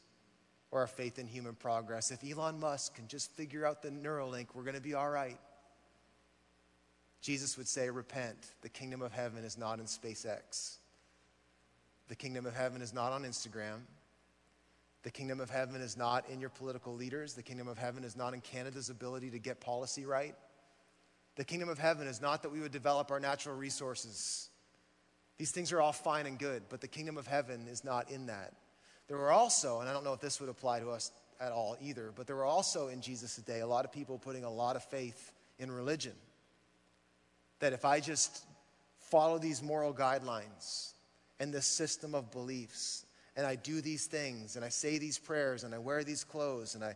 or 0.71 0.79
our 0.79 0.87
faith 0.87 1.19
in 1.19 1.27
human 1.27 1.53
progress. 1.53 2.11
If 2.11 2.23
Elon 2.23 2.61
Musk 2.61 2.95
can 2.95 3.09
just 3.09 3.29
figure 3.31 3.65
out 3.65 3.81
the 3.81 3.89
Neuralink, 3.89 4.47
we're 4.53 4.63
going 4.63 4.75
to 4.75 4.81
be 4.81 4.93
all 4.93 5.09
right. 5.09 5.37
Jesus 7.19 7.57
would 7.57 7.67
say, 7.67 7.89
Repent. 7.89 8.37
The 8.61 8.69
kingdom 8.69 9.01
of 9.01 9.11
heaven 9.11 9.43
is 9.43 9.57
not 9.57 9.79
in 9.79 9.85
SpaceX. 9.85 10.77
The 12.07 12.15
kingdom 12.15 12.45
of 12.45 12.55
heaven 12.55 12.81
is 12.81 12.93
not 12.93 13.11
on 13.11 13.23
Instagram. 13.23 13.79
The 15.07 15.11
kingdom 15.11 15.39
of 15.39 15.49
heaven 15.49 15.79
is 15.79 15.95
not 15.95 16.29
in 16.29 16.41
your 16.41 16.49
political 16.49 16.93
leaders. 16.93 17.33
The 17.33 17.41
kingdom 17.41 17.69
of 17.69 17.77
heaven 17.77 18.03
is 18.03 18.17
not 18.17 18.33
in 18.33 18.41
Canada's 18.41 18.89
ability 18.89 19.29
to 19.29 19.39
get 19.39 19.61
policy 19.61 20.05
right. 20.05 20.35
The 21.37 21.45
kingdom 21.45 21.69
of 21.69 21.79
heaven 21.79 22.07
is 22.07 22.19
not 22.19 22.43
that 22.43 22.49
we 22.49 22.59
would 22.59 22.73
develop 22.73 23.09
our 23.09 23.21
natural 23.21 23.55
resources. 23.55 24.49
These 25.37 25.51
things 25.51 25.71
are 25.71 25.79
all 25.79 25.93
fine 25.93 26.25
and 26.25 26.37
good, 26.37 26.63
but 26.67 26.81
the 26.81 26.89
kingdom 26.89 27.17
of 27.17 27.25
heaven 27.25 27.69
is 27.69 27.85
not 27.85 28.11
in 28.11 28.25
that. 28.25 28.51
There 29.07 29.15
were 29.15 29.31
also, 29.31 29.79
and 29.79 29.87
I 29.87 29.93
don't 29.93 30.03
know 30.03 30.11
if 30.11 30.19
this 30.19 30.41
would 30.41 30.49
apply 30.49 30.81
to 30.81 30.89
us 30.89 31.09
at 31.39 31.53
all 31.53 31.77
either, 31.79 32.11
but 32.13 32.27
there 32.27 32.35
were 32.35 32.43
also 32.43 32.89
in 32.89 32.99
Jesus' 32.99 33.37
day 33.37 33.61
a 33.61 33.65
lot 33.65 33.85
of 33.85 33.93
people 33.93 34.17
putting 34.17 34.43
a 34.43 34.51
lot 34.51 34.75
of 34.75 34.83
faith 34.83 35.31
in 35.57 35.71
religion. 35.71 36.15
That 37.59 37.71
if 37.71 37.85
I 37.85 38.01
just 38.01 38.43
follow 38.99 39.39
these 39.39 39.63
moral 39.63 39.93
guidelines 39.93 40.91
and 41.39 41.53
this 41.53 41.65
system 41.65 42.13
of 42.13 42.29
beliefs, 42.29 43.05
and 43.37 43.45
I 43.45 43.55
do 43.55 43.81
these 43.81 44.07
things, 44.07 44.55
and 44.55 44.65
I 44.65 44.69
say 44.69 44.97
these 44.97 45.19
prayers, 45.19 45.63
and 45.63 45.73
I 45.73 45.77
wear 45.77 46.03
these 46.03 46.23
clothes, 46.23 46.73
and 46.73 46.83
I 46.83 46.95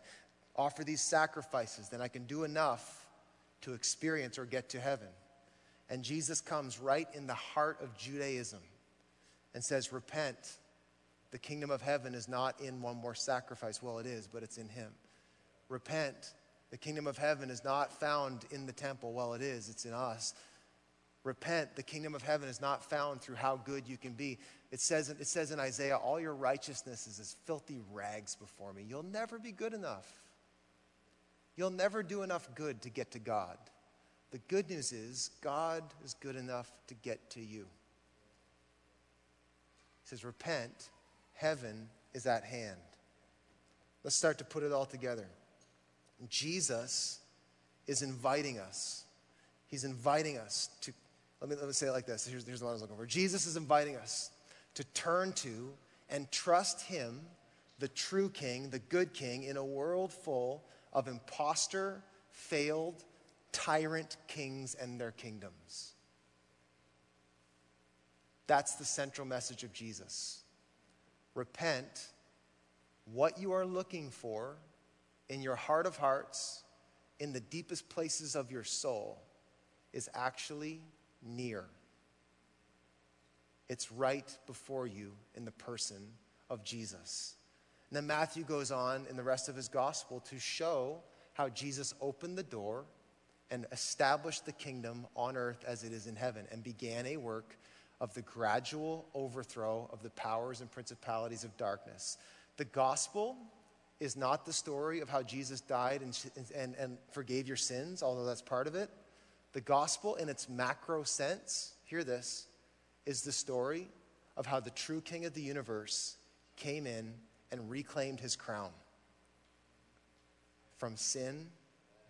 offer 0.56 0.82
these 0.82 1.00
sacrifices, 1.00 1.88
then 1.88 2.02
I 2.02 2.08
can 2.08 2.24
do 2.26 2.42
enough 2.42 3.06
to 3.62 3.74
experience 3.74 4.38
or 4.38 4.44
get 4.44 4.68
to 4.70 4.80
heaven. 4.80 5.08
And 5.88 6.02
Jesus 6.02 6.40
comes 6.40 6.80
right 6.80 7.06
in 7.14 7.28
the 7.28 7.34
heart 7.34 7.78
of 7.80 7.96
Judaism 7.96 8.58
and 9.54 9.62
says, 9.62 9.92
Repent. 9.92 10.58
The 11.30 11.38
kingdom 11.38 11.70
of 11.70 11.80
heaven 11.80 12.14
is 12.14 12.28
not 12.28 12.60
in 12.60 12.82
one 12.82 12.96
more 12.96 13.14
sacrifice. 13.14 13.82
Well, 13.82 13.98
it 13.98 14.06
is, 14.06 14.26
but 14.26 14.42
it's 14.42 14.58
in 14.58 14.68
Him. 14.68 14.90
Repent. 15.68 16.34
The 16.70 16.76
kingdom 16.76 17.06
of 17.06 17.16
heaven 17.16 17.50
is 17.50 17.64
not 17.64 17.92
found 17.98 18.44
in 18.50 18.66
the 18.66 18.72
temple. 18.72 19.12
Well, 19.12 19.32
it 19.34 19.42
is, 19.42 19.68
it's 19.68 19.84
in 19.84 19.92
us. 19.92 20.34
Repent. 21.24 21.76
The 21.76 21.82
kingdom 21.82 22.14
of 22.14 22.22
heaven 22.22 22.48
is 22.48 22.60
not 22.60 22.82
found 22.82 23.20
through 23.20 23.36
how 23.36 23.56
good 23.56 23.86
you 23.86 23.96
can 23.96 24.12
be. 24.12 24.38
It 24.70 24.80
says, 24.80 25.08
it 25.08 25.26
says 25.26 25.50
in 25.52 25.60
Isaiah, 25.60 25.96
All 25.96 26.18
your 26.18 26.34
righteousness 26.34 27.06
is 27.06 27.20
as 27.20 27.36
filthy 27.44 27.80
rags 27.92 28.34
before 28.34 28.72
me. 28.72 28.84
You'll 28.88 29.04
never 29.04 29.38
be 29.38 29.52
good 29.52 29.72
enough. 29.72 30.10
You'll 31.56 31.70
never 31.70 32.02
do 32.02 32.22
enough 32.22 32.48
good 32.54 32.82
to 32.82 32.90
get 32.90 33.12
to 33.12 33.18
God. 33.18 33.58
The 34.30 34.38
good 34.48 34.70
news 34.70 34.92
is, 34.92 35.30
God 35.42 35.84
is 36.04 36.14
good 36.14 36.36
enough 36.36 36.72
to 36.88 36.94
get 36.94 37.30
to 37.30 37.40
you. 37.40 37.66
He 40.02 40.08
says, 40.08 40.24
Repent, 40.24 40.88
heaven 41.34 41.88
is 42.14 42.26
at 42.26 42.42
hand. 42.42 42.80
Let's 44.02 44.16
start 44.16 44.38
to 44.38 44.44
put 44.44 44.62
it 44.62 44.72
all 44.72 44.86
together. 44.86 45.28
Jesus 46.28 47.20
is 47.86 48.02
inviting 48.02 48.58
us. 48.58 49.04
He's 49.68 49.84
inviting 49.84 50.38
us 50.38 50.70
to, 50.82 50.92
let 51.42 51.50
me, 51.50 51.56
let 51.56 51.66
me 51.66 51.72
say 51.72 51.88
it 51.88 51.90
like 51.90 52.06
this. 52.06 52.24
Here's, 52.24 52.46
here's 52.46 52.62
what 52.62 52.68
I 52.70 52.72
was 52.72 52.82
looking 52.82 52.96
for. 52.96 53.04
Jesus 53.04 53.46
is 53.46 53.56
inviting 53.56 53.96
us 53.96 54.30
to 54.74 54.84
turn 54.94 55.32
to 55.32 55.72
and 56.08 56.30
trust 56.30 56.82
Him, 56.82 57.20
the 57.80 57.88
true 57.88 58.28
King, 58.28 58.70
the 58.70 58.78
good 58.78 59.12
King, 59.12 59.42
in 59.42 59.56
a 59.56 59.64
world 59.64 60.12
full 60.12 60.62
of 60.92 61.08
impostor, 61.08 62.00
failed, 62.30 63.02
tyrant 63.50 64.18
kings 64.28 64.76
and 64.76 65.00
their 65.00 65.10
kingdoms. 65.10 65.94
That's 68.46 68.76
the 68.76 68.84
central 68.84 69.26
message 69.26 69.64
of 69.64 69.72
Jesus. 69.72 70.42
Repent. 71.34 72.06
What 73.12 73.36
you 73.36 73.50
are 73.50 73.66
looking 73.66 74.10
for 74.10 74.58
in 75.28 75.42
your 75.42 75.56
heart 75.56 75.86
of 75.86 75.96
hearts, 75.96 76.62
in 77.18 77.32
the 77.32 77.40
deepest 77.40 77.88
places 77.88 78.36
of 78.36 78.52
your 78.52 78.62
soul, 78.62 79.20
is 79.92 80.08
actually 80.14 80.80
near. 81.22 81.64
It's 83.68 83.90
right 83.90 84.36
before 84.46 84.86
you 84.86 85.12
in 85.34 85.44
the 85.44 85.52
person 85.52 86.08
of 86.50 86.64
Jesus. 86.64 87.36
And 87.90 87.96
then 87.96 88.06
Matthew 88.06 88.44
goes 88.44 88.70
on 88.70 89.06
in 89.08 89.16
the 89.16 89.22
rest 89.22 89.48
of 89.48 89.56
his 89.56 89.68
gospel 89.68 90.20
to 90.30 90.38
show 90.38 90.98
how 91.34 91.48
Jesus 91.48 91.94
opened 92.00 92.36
the 92.36 92.42
door 92.42 92.84
and 93.50 93.66
established 93.72 94.46
the 94.46 94.52
kingdom 94.52 95.06
on 95.14 95.36
earth 95.36 95.64
as 95.66 95.84
it 95.84 95.92
is 95.92 96.06
in 96.06 96.16
heaven 96.16 96.46
and 96.50 96.62
began 96.62 97.06
a 97.06 97.16
work 97.16 97.56
of 98.00 98.12
the 98.14 98.22
gradual 98.22 99.06
overthrow 99.14 99.88
of 99.92 100.02
the 100.02 100.10
powers 100.10 100.60
and 100.60 100.70
principalities 100.70 101.44
of 101.44 101.56
darkness. 101.56 102.18
The 102.56 102.64
gospel 102.64 103.36
is 104.00 104.16
not 104.16 104.44
the 104.44 104.52
story 104.52 105.00
of 105.00 105.08
how 105.08 105.22
Jesus 105.22 105.60
died 105.60 106.02
and, 106.02 106.18
and, 106.56 106.74
and 106.74 106.98
forgave 107.12 107.46
your 107.46 107.56
sins, 107.56 108.02
although 108.02 108.24
that's 108.24 108.42
part 108.42 108.66
of 108.66 108.74
it. 108.74 108.90
The 109.52 109.60
gospel, 109.60 110.14
in 110.16 110.28
its 110.28 110.48
macro 110.48 111.02
sense, 111.02 111.74
hear 111.84 112.04
this, 112.04 112.46
is 113.04 113.22
the 113.22 113.32
story 113.32 113.88
of 114.36 114.46
how 114.46 114.60
the 114.60 114.70
true 114.70 115.00
king 115.00 115.24
of 115.24 115.34
the 115.34 115.42
universe 115.42 116.16
came 116.56 116.86
in 116.86 117.14
and 117.50 117.70
reclaimed 117.70 118.20
his 118.20 118.36
crown 118.36 118.70
from 120.78 120.96
sin, 120.96 121.48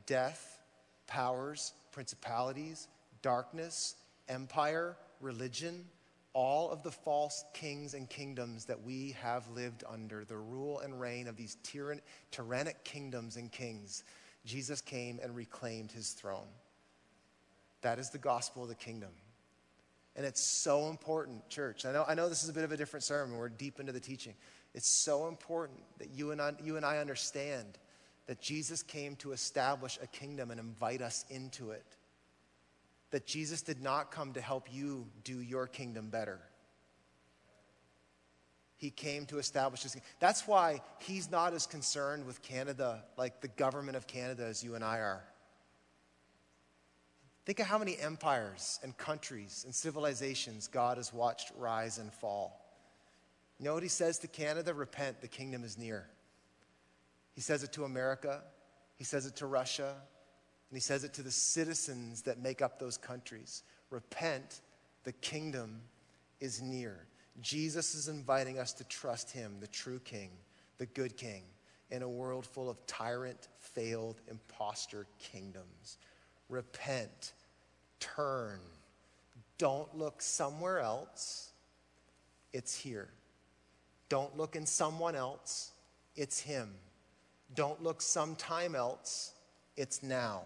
death, 0.07 0.61
powers, 1.07 1.74
principalities, 1.90 2.88
darkness, 3.20 3.97
empire, 4.28 4.97
religion, 5.20 5.84
all 6.32 6.70
of 6.70 6.82
the 6.82 6.90
false 6.90 7.45
kings 7.53 7.93
and 7.93 8.09
kingdoms 8.09 8.64
that 8.64 8.82
we 8.82 9.14
have 9.20 9.47
lived 9.51 9.84
under, 9.86 10.24
the 10.24 10.36
rule 10.36 10.80
and 10.80 10.99
reign 10.99 11.28
of 11.28 11.36
these 11.36 11.57
tyrann- 11.62 12.01
tyrannic 12.30 12.82
kingdoms 12.84 13.36
and 13.36 13.53
kings. 13.53 14.05
Jesus 14.47 14.80
came 14.80 15.20
and 15.22 15.36
reclaimed 15.36 15.93
his 15.93 16.12
throne. 16.12 16.49
That 17.83 17.99
is 17.99 18.11
the 18.11 18.18
gospel 18.18 18.62
of 18.62 18.68
the 18.68 18.74
kingdom. 18.74 19.11
And 20.14 20.26
it's 20.26 20.41
so 20.41 20.89
important, 20.89 21.49
church. 21.49 21.87
I 21.87 21.93
know, 21.93 22.05
I 22.07 22.14
know 22.14 22.28
this 22.28 22.43
is 22.43 22.49
a 22.49 22.53
bit 22.53 22.64
of 22.64 22.72
a 22.72 22.76
different 22.76 23.03
sermon. 23.03 23.37
We're 23.37 23.49
deep 23.49 23.80
into 23.80 23.93
the 23.93 24.01
teaching. 24.01 24.35
It's 24.74 24.89
so 24.89 25.28
important 25.28 25.80
that 25.99 26.11
you 26.11 26.30
and 26.33 26.41
I, 26.41 26.53
you 26.62 26.76
and 26.76 26.85
I 26.85 26.99
understand 26.99 27.78
that 28.26 28.41
Jesus 28.41 28.83
came 28.83 29.16
to 29.16 29.33
establish 29.33 29.99
a 30.03 30.07
kingdom 30.07 30.51
and 30.51 30.61
invite 30.61 31.03
us 31.03 31.24
into 31.28 31.70
it. 31.70 31.97
That 33.11 33.26
Jesus 33.26 33.62
did 33.62 33.83
not 33.83 34.11
come 34.11 34.33
to 34.35 34.41
help 34.41 34.72
you 34.72 35.07
do 35.24 35.41
your 35.41 35.66
kingdom 35.66 36.09
better. 36.09 36.41
He 38.76 38.91
came 38.91 39.26
to 39.26 39.39
establish 39.39 39.83
his. 39.83 39.93
kingdom. 39.93 40.09
That's 40.18 40.47
why 40.47 40.83
he's 40.99 41.30
not 41.30 41.55
as 41.55 41.66
concerned 41.66 42.26
with 42.26 42.43
Canada, 42.43 43.05
like 43.16 43.41
the 43.41 43.49
government 43.49 43.97
of 43.97 44.07
Canada, 44.07 44.45
as 44.45 44.64
you 44.64 44.74
and 44.74 44.85
I 44.85 44.99
are. 44.99 45.24
Think 47.45 47.59
of 47.59 47.66
how 47.66 47.78
many 47.78 47.97
empires 47.99 48.78
and 48.82 48.97
countries 48.97 49.62
and 49.64 49.74
civilizations 49.74 50.68
God 50.68 50.97
has 50.97 51.12
watched 51.12 51.51
rise 51.57 51.99
and 51.99 52.12
fall. 52.12 52.61
You 53.59 53.64
know 53.64 53.74
what 53.74 53.82
he 53.82 53.88
says 53.88 54.18
to 54.18 54.28
Canada? 54.28 54.74
Repent, 54.74 55.20
the 55.20 55.28
kingdom 55.28 55.64
is 55.64 55.76
near. 55.76 56.07
He 57.34 57.40
says 57.40 57.62
it 57.62 57.72
to 57.72 57.84
America, 57.84 58.43
he 58.97 59.05
says 59.05 59.26
it 59.26 59.36
to 59.36 59.47
Russia, 59.47 59.95
and 60.70 60.76
he 60.76 60.80
says 60.80 61.05
it 61.05 61.14
to 61.14 61.22
the 61.22 61.30
citizens 61.30 62.22
that 62.22 62.38
make 62.38 62.62
up 62.62 62.78
those 62.78 62.97
countries. 62.97 63.62
Repent, 63.90 64.61
the 65.05 65.12
kingdom 65.12 65.80
is 66.40 66.62
near. 66.62 67.07
Jesus 67.40 67.95
is 67.95 68.09
inviting 68.09 68.59
us 68.59 68.72
to 68.74 68.84
trust 68.84 69.30
him, 69.30 69.57
the 69.61 69.66
true 69.66 70.01
king, 70.05 70.30
the 70.78 70.86
good 70.86 71.16
king, 71.16 71.43
in 71.90 72.03
a 72.03 72.09
world 72.09 72.47
full 72.47 72.70
of 72.70 72.84
tyrant, 72.86 73.49
failed, 73.59 74.20
impostor 74.30 75.07
kingdoms. 75.18 75.99
Repent, 76.53 77.32
turn. 77.98 78.61
Don't 79.57 79.96
look 79.96 80.20
somewhere 80.20 80.80
else. 80.80 81.48
It's 82.53 82.76
here. 82.76 83.09
Don't 84.11 84.36
look 84.36 84.55
in 84.55 84.66
someone 84.66 85.16
else. 85.16 85.72
It's 86.14 86.38
him. 86.40 86.74
Don't 87.55 87.82
look 87.82 88.03
sometime 88.03 88.74
else. 88.74 89.32
It's 89.78 90.03
now. 90.03 90.42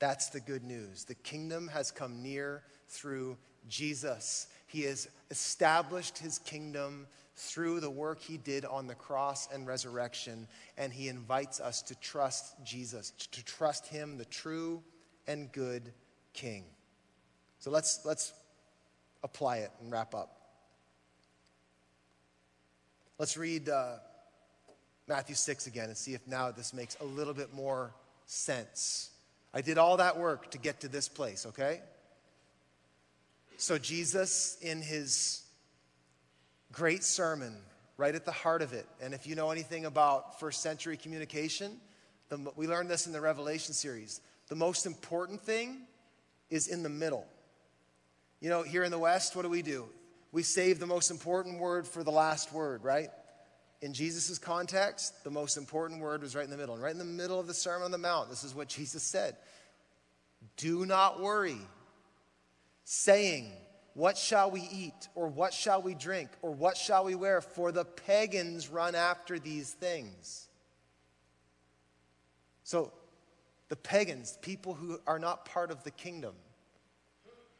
That's 0.00 0.28
the 0.28 0.40
good 0.40 0.62
news. 0.62 1.04
The 1.04 1.14
kingdom 1.14 1.68
has 1.68 1.90
come 1.90 2.22
near 2.22 2.62
through 2.88 3.38
Jesus. 3.70 4.48
He 4.66 4.82
has 4.82 5.08
established 5.30 6.18
his 6.18 6.40
kingdom 6.40 7.06
through 7.36 7.80
the 7.80 7.88
work 7.88 8.20
he 8.20 8.36
did 8.36 8.66
on 8.66 8.86
the 8.86 8.94
cross 8.94 9.48
and 9.50 9.66
resurrection, 9.66 10.46
and 10.76 10.92
he 10.92 11.08
invites 11.08 11.58
us 11.58 11.80
to 11.82 11.94
trust 12.00 12.62
Jesus, 12.62 13.12
to 13.12 13.42
trust 13.42 13.86
him, 13.86 14.18
the 14.18 14.26
true 14.26 14.82
and 15.26 15.50
good 15.52 15.92
king. 16.32 16.64
So 17.58 17.70
let's, 17.70 18.00
let's 18.04 18.32
apply 19.22 19.58
it 19.58 19.70
and 19.80 19.90
wrap 19.90 20.14
up. 20.14 20.36
Let's 23.18 23.36
read 23.36 23.68
uh, 23.68 23.94
Matthew 25.08 25.34
6 25.34 25.66
again 25.66 25.88
and 25.88 25.96
see 25.96 26.14
if 26.14 26.26
now 26.26 26.50
this 26.50 26.74
makes 26.74 26.96
a 27.00 27.04
little 27.04 27.34
bit 27.34 27.54
more 27.54 27.94
sense. 28.26 29.10
I 29.54 29.62
did 29.62 29.78
all 29.78 29.96
that 29.96 30.18
work 30.18 30.50
to 30.50 30.58
get 30.58 30.80
to 30.80 30.88
this 30.88 31.08
place, 31.08 31.46
okay? 31.46 31.80
So, 33.56 33.78
Jesus, 33.78 34.58
in 34.60 34.82
his 34.82 35.42
great 36.72 37.02
sermon, 37.02 37.56
right 37.96 38.14
at 38.14 38.26
the 38.26 38.32
heart 38.32 38.60
of 38.60 38.74
it, 38.74 38.86
and 39.00 39.14
if 39.14 39.26
you 39.26 39.34
know 39.34 39.50
anything 39.50 39.86
about 39.86 40.38
first 40.38 40.60
century 40.60 40.98
communication, 40.98 41.78
the, 42.28 42.38
we 42.54 42.66
learned 42.66 42.90
this 42.90 43.06
in 43.06 43.14
the 43.14 43.20
Revelation 43.20 43.72
series. 43.72 44.20
The 44.48 44.56
most 44.56 44.86
important 44.86 45.40
thing 45.40 45.82
is 46.50 46.68
in 46.68 46.82
the 46.82 46.88
middle. 46.88 47.26
You 48.40 48.50
know, 48.50 48.62
here 48.62 48.84
in 48.84 48.90
the 48.90 48.98
West, 48.98 49.34
what 49.34 49.42
do 49.42 49.48
we 49.48 49.62
do? 49.62 49.86
We 50.32 50.42
save 50.42 50.78
the 50.78 50.86
most 50.86 51.10
important 51.10 51.58
word 51.58 51.86
for 51.86 52.04
the 52.04 52.10
last 52.10 52.52
word, 52.52 52.84
right? 52.84 53.08
In 53.82 53.92
Jesus' 53.92 54.38
context, 54.38 55.24
the 55.24 55.30
most 55.30 55.56
important 55.56 56.00
word 56.00 56.22
was 56.22 56.34
right 56.34 56.44
in 56.44 56.50
the 56.50 56.56
middle. 56.56 56.74
And 56.74 56.82
right 56.82 56.92
in 56.92 56.98
the 56.98 57.04
middle 57.04 57.40
of 57.40 57.46
the 57.46 57.54
Sermon 57.54 57.84
on 57.84 57.90
the 57.90 57.98
Mount, 57.98 58.30
this 58.30 58.44
is 58.44 58.54
what 58.54 58.68
Jesus 58.68 59.02
said 59.02 59.36
Do 60.56 60.86
not 60.86 61.20
worry 61.20 61.58
saying, 62.84 63.52
What 63.94 64.16
shall 64.16 64.50
we 64.50 64.60
eat? 64.72 65.08
Or 65.14 65.28
what 65.28 65.52
shall 65.52 65.82
we 65.82 65.94
drink? 65.94 66.30
Or 66.42 66.52
what 66.52 66.76
shall 66.76 67.04
we 67.04 67.14
wear? 67.14 67.40
For 67.40 67.72
the 67.72 67.84
pagans 67.84 68.68
run 68.68 68.94
after 68.94 69.38
these 69.38 69.72
things. 69.72 70.48
So, 72.62 72.92
the 73.68 73.76
pagans, 73.76 74.38
people 74.42 74.74
who 74.74 74.98
are 75.06 75.18
not 75.18 75.44
part 75.44 75.70
of 75.70 75.82
the 75.84 75.90
kingdom, 75.90 76.34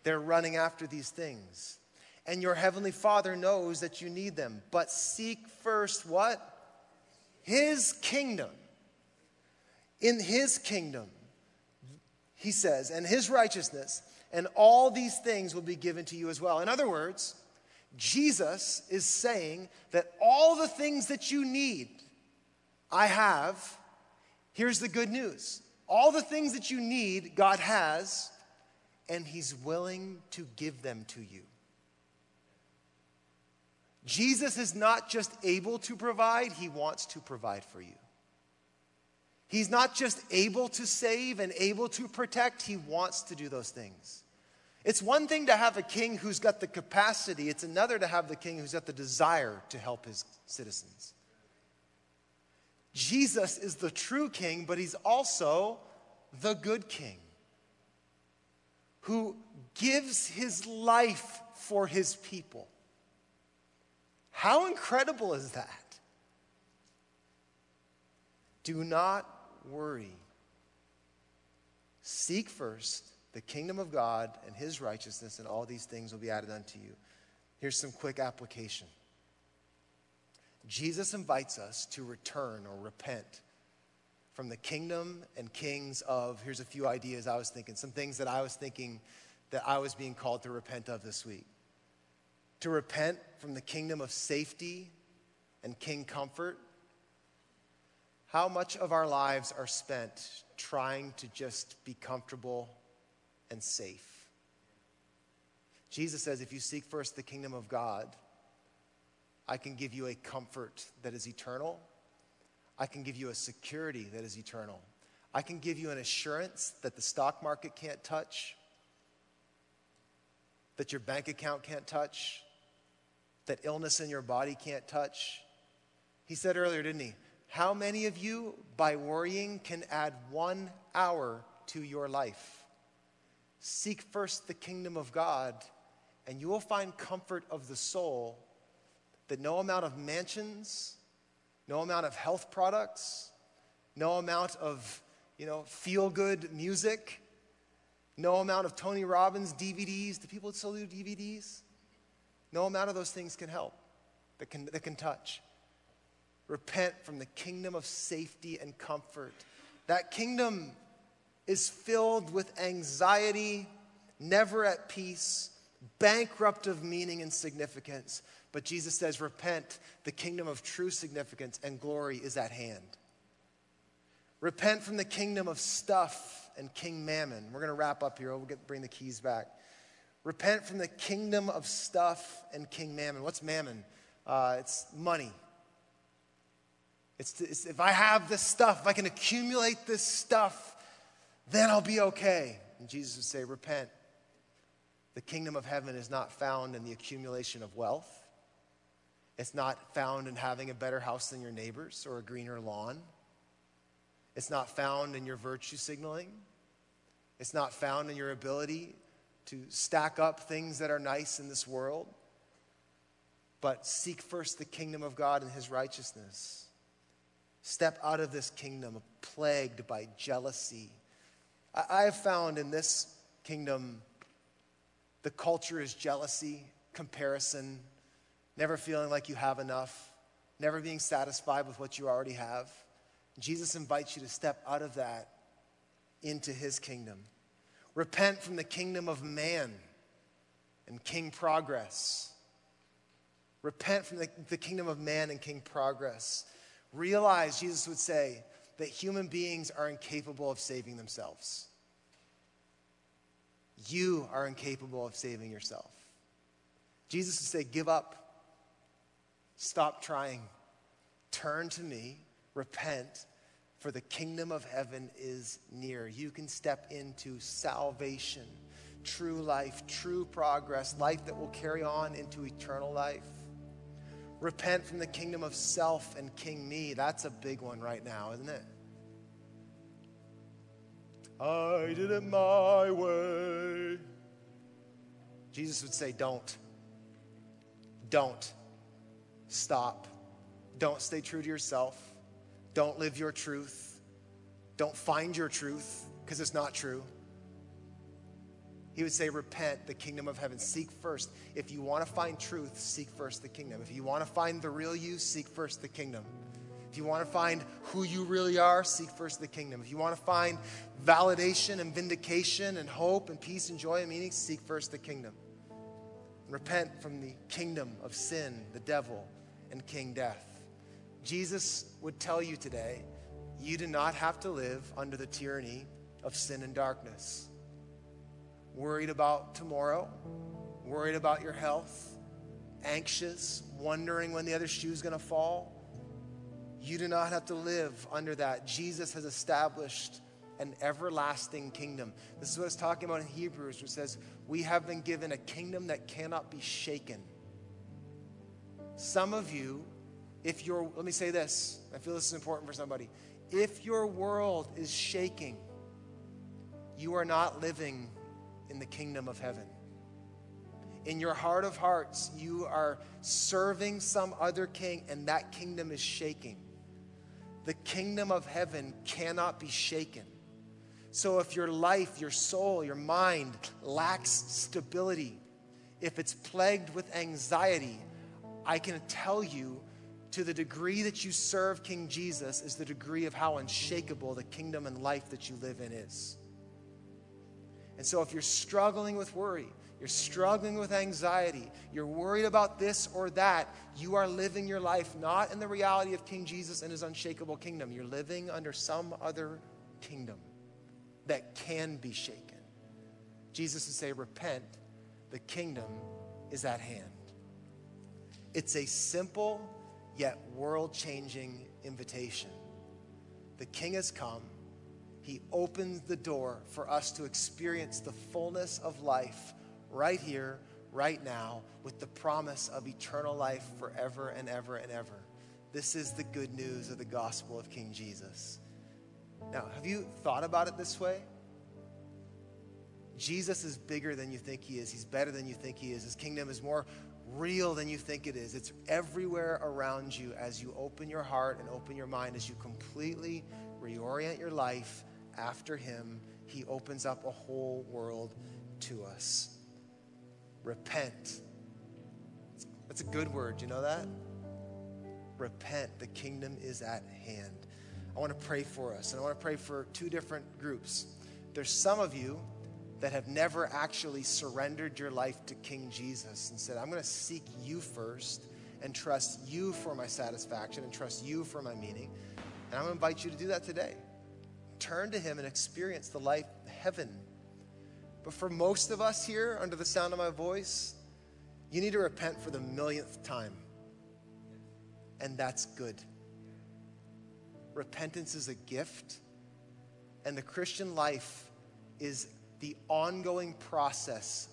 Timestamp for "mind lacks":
372.94-374.28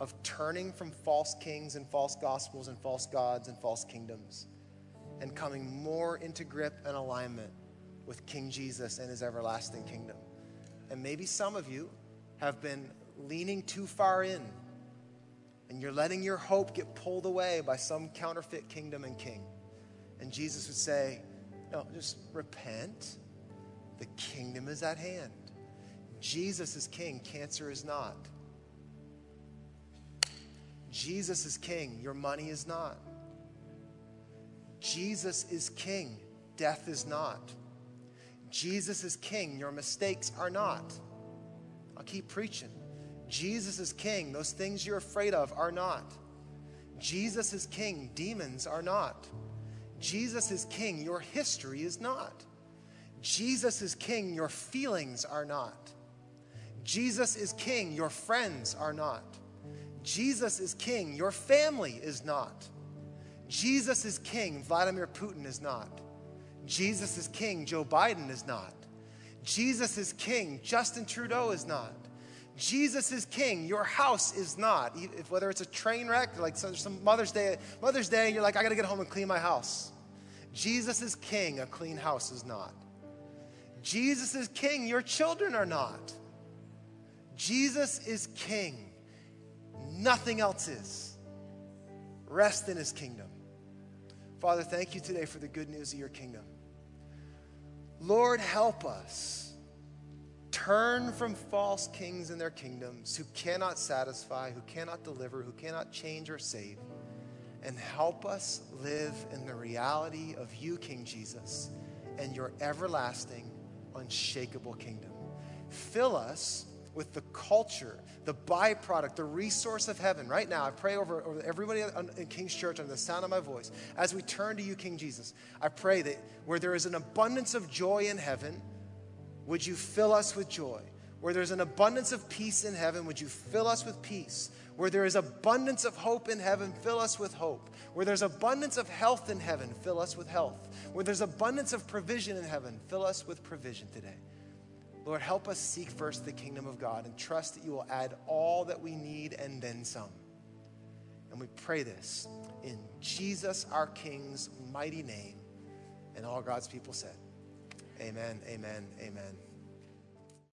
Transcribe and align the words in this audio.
of 0.00 0.12
turning 0.24 0.72
from 0.72 0.90
false 0.90 1.36
kings 1.40 1.76
and 1.76 1.86
false 1.86 2.16
gospels 2.16 2.66
and 2.66 2.76
false 2.76 3.06
gods 3.06 3.46
and 3.46 3.56
false 3.58 3.84
kingdoms 3.84 4.48
and 5.20 5.32
coming 5.32 5.80
more 5.80 6.16
into 6.16 6.42
grip 6.42 6.74
and 6.84 6.96
alignment 6.96 7.52
with 8.04 8.26
King 8.26 8.50
Jesus 8.50 8.98
and 8.98 9.08
his 9.08 9.22
everlasting 9.22 9.84
kingdom. 9.84 10.16
And 10.90 11.00
maybe 11.00 11.24
some 11.24 11.54
of 11.54 11.70
you 11.70 11.88
have 12.38 12.60
been 12.60 12.90
leaning 13.16 13.62
too 13.62 13.86
far 13.86 14.24
in 14.24 14.42
and 15.70 15.80
you're 15.80 15.92
letting 15.92 16.20
your 16.20 16.36
hope 16.36 16.74
get 16.74 16.96
pulled 16.96 17.26
away 17.26 17.62
by 17.64 17.76
some 17.76 18.08
counterfeit 18.08 18.68
kingdom 18.68 19.04
and 19.04 19.16
king. 19.16 19.44
And 20.18 20.32
Jesus 20.32 20.66
would 20.66 20.76
say, 20.76 21.20
No, 21.72 21.86
just 21.94 22.18
repent. 22.32 23.16
The 23.98 24.06
kingdom 24.16 24.68
is 24.68 24.82
at 24.82 24.98
hand. 24.98 25.32
Jesus 26.20 26.76
is 26.76 26.86
king, 26.86 27.20
cancer 27.20 27.70
is 27.70 27.84
not. 27.84 28.16
Jesus 30.90 31.44
is 31.44 31.58
king, 31.58 32.00
your 32.02 32.14
money 32.14 32.48
is 32.48 32.66
not. 32.66 32.98
Jesus 34.80 35.44
is 35.50 35.68
king, 35.70 36.18
death 36.56 36.88
is 36.88 37.06
not. 37.06 37.52
Jesus 38.50 39.04
is 39.04 39.16
king, 39.16 39.58
your 39.58 39.72
mistakes 39.72 40.32
are 40.38 40.50
not. 40.50 40.92
I'll 41.96 42.04
keep 42.04 42.28
preaching. 42.28 42.70
Jesus 43.28 43.78
is 43.78 43.92
king, 43.92 44.32
those 44.32 44.52
things 44.52 44.86
you're 44.86 44.96
afraid 44.96 45.34
of 45.34 45.52
are 45.56 45.72
not. 45.72 46.14
Jesus 46.98 47.52
is 47.52 47.66
king, 47.66 48.10
demons 48.14 48.66
are 48.66 48.82
not. 48.82 49.26
Jesus 50.00 50.50
is 50.50 50.66
king, 50.66 51.02
your 51.02 51.20
history 51.20 51.82
is 51.82 52.00
not. 52.00 52.44
Jesus 53.22 53.82
is 53.82 53.94
king, 53.94 54.34
your 54.34 54.48
feelings 54.48 55.24
are 55.24 55.44
not. 55.44 55.90
Jesus 56.84 57.36
is 57.36 57.52
king, 57.54 57.92
your 57.92 58.10
friends 58.10 58.76
are 58.78 58.92
not. 58.92 59.24
Jesus 60.02 60.60
is 60.60 60.74
king, 60.74 61.16
your 61.16 61.32
family 61.32 62.00
is 62.02 62.24
not. 62.24 62.64
Jesus 63.48 64.04
is 64.04 64.18
king, 64.18 64.62
Vladimir 64.62 65.08
Putin 65.08 65.44
is 65.44 65.60
not. 65.60 66.00
Jesus 66.64 67.18
is 67.18 67.28
king, 67.28 67.66
Joe 67.66 67.84
Biden 67.84 68.30
is 68.30 68.46
not. 68.46 68.74
Jesus 69.42 69.98
is 69.98 70.12
king, 70.12 70.60
Justin 70.62 71.04
Trudeau 71.04 71.50
is 71.50 71.66
not. 71.66 71.94
Jesus 72.56 73.12
is 73.12 73.26
king, 73.26 73.66
your 73.66 73.84
house 73.84 74.34
is 74.34 74.56
not. 74.56 74.92
If, 74.96 75.30
whether 75.30 75.50
it's 75.50 75.60
a 75.60 75.66
train 75.66 76.08
wreck, 76.08 76.38
like 76.38 76.56
some, 76.56 76.74
some 76.74 77.02
Mother's 77.04 77.30
Day, 77.30 77.58
Mother's 77.82 78.08
Day, 78.08 78.30
you're 78.30 78.42
like, 78.42 78.56
I 78.56 78.62
gotta 78.62 78.74
get 78.74 78.86
home 78.86 79.00
and 79.00 79.08
clean 79.08 79.28
my 79.28 79.38
house. 79.38 79.92
Jesus 80.54 81.02
is 81.02 81.14
king, 81.16 81.60
a 81.60 81.66
clean 81.66 81.98
house 81.98 82.32
is 82.32 82.46
not. 82.46 82.72
Jesus 83.82 84.34
is 84.34 84.48
king, 84.48 84.86
your 84.86 85.02
children 85.02 85.54
are 85.54 85.66
not. 85.66 86.12
Jesus 87.36 88.06
is 88.06 88.28
king. 88.34 88.90
Nothing 89.90 90.40
else 90.40 90.68
is. 90.68 91.16
Rest 92.26 92.68
in 92.68 92.78
his 92.78 92.92
kingdom. 92.92 93.28
Father, 94.40 94.62
thank 94.62 94.94
you 94.94 95.00
today 95.00 95.26
for 95.26 95.38
the 95.38 95.48
good 95.48 95.68
news 95.68 95.92
of 95.92 95.98
your 95.98 96.08
kingdom. 96.08 96.44
Lord, 98.00 98.40
help 98.40 98.84
us 98.84 99.45
turn 100.66 101.12
from 101.12 101.32
false 101.32 101.86
kings 101.92 102.30
and 102.30 102.40
their 102.40 102.50
kingdoms 102.50 103.16
who 103.16 103.22
cannot 103.34 103.78
satisfy, 103.78 104.50
who 104.50 104.60
cannot 104.62 105.04
deliver, 105.04 105.40
who 105.40 105.52
cannot 105.52 105.92
change 105.92 106.28
or 106.28 106.40
save, 106.40 106.78
and 107.62 107.78
help 107.78 108.26
us 108.26 108.62
live 108.82 109.14
in 109.32 109.46
the 109.46 109.54
reality 109.54 110.34
of 110.36 110.52
you, 110.56 110.76
King 110.76 111.04
Jesus, 111.04 111.70
and 112.18 112.34
your 112.34 112.52
everlasting, 112.60 113.48
unshakable 113.94 114.74
kingdom. 114.74 115.12
Fill 115.68 116.16
us 116.16 116.66
with 116.94 117.12
the 117.12 117.20
culture, 117.32 118.00
the 118.24 118.34
byproduct, 118.34 119.14
the 119.14 119.22
resource 119.22 119.86
of 119.86 120.00
heaven. 120.00 120.26
Right 120.26 120.48
now, 120.48 120.64
I 120.64 120.72
pray 120.72 120.96
over, 120.96 121.22
over 121.22 121.42
everybody 121.42 121.82
in 122.16 122.26
King's 122.26 122.54
Church 122.54 122.80
under 122.80 122.90
the 122.90 122.98
sound 122.98 123.22
of 123.22 123.30
my 123.30 123.38
voice. 123.38 123.70
As 123.96 124.12
we 124.12 124.22
turn 124.22 124.56
to 124.56 124.62
you, 124.64 124.74
King 124.74 124.98
Jesus, 124.98 125.32
I 125.62 125.68
pray 125.68 126.02
that 126.02 126.16
where 126.44 126.58
there 126.58 126.74
is 126.74 126.86
an 126.86 126.96
abundance 126.96 127.54
of 127.54 127.70
joy 127.70 128.08
in 128.08 128.18
heaven, 128.18 128.60
would 129.46 129.64
you 129.64 129.74
fill 129.74 130.12
us 130.12 130.36
with 130.36 130.48
joy? 130.48 130.82
Where 131.20 131.32
there's 131.32 131.50
an 131.50 131.60
abundance 131.60 132.12
of 132.12 132.28
peace 132.28 132.64
in 132.64 132.74
heaven, 132.74 133.06
would 133.06 133.20
you 133.20 133.26
fill 133.26 133.66
us 133.66 133.84
with 133.84 134.00
peace? 134.02 134.50
Where 134.76 134.90
there 134.90 135.06
is 135.06 135.16
abundance 135.16 135.84
of 135.84 135.96
hope 135.96 136.28
in 136.28 136.38
heaven, 136.38 136.72
fill 136.82 137.00
us 137.00 137.18
with 137.18 137.32
hope. 137.32 137.70
Where 137.94 138.04
there's 138.04 138.22
abundance 138.22 138.76
of 138.76 138.88
health 138.88 139.30
in 139.30 139.40
heaven, 139.40 139.72
fill 139.82 139.98
us 139.98 140.16
with 140.16 140.28
health. 140.28 140.68
Where 140.92 141.04
there's 141.04 141.22
abundance 141.22 141.72
of 141.72 141.86
provision 141.86 142.36
in 142.36 142.44
heaven, 142.44 142.78
fill 142.88 143.04
us 143.04 143.26
with 143.26 143.42
provision 143.42 143.88
today. 143.94 144.18
Lord, 145.06 145.22
help 145.22 145.48
us 145.48 145.58
seek 145.58 145.88
first 145.90 146.24
the 146.24 146.32
kingdom 146.32 146.66
of 146.66 146.78
God 146.78 147.06
and 147.06 147.16
trust 147.16 147.54
that 147.54 147.64
you 147.64 147.70
will 147.70 147.86
add 147.88 148.14
all 148.26 148.64
that 148.66 148.80
we 148.82 148.94
need 148.94 149.32
and 149.34 149.62
then 149.62 149.84
some. 149.84 150.10
And 151.30 151.40
we 151.40 151.46
pray 151.56 151.82
this 151.82 152.26
in 152.62 152.78
Jesus, 153.00 153.66
our 153.70 153.86
King's 153.86 154.50
mighty 154.72 155.02
name. 155.02 155.36
And 156.16 156.26
all 156.26 156.42
God's 156.42 156.66
people 156.66 156.92
said, 156.92 157.14
Amen, 158.00 158.40
amen, 158.48 158.88
amen. 159.00 159.45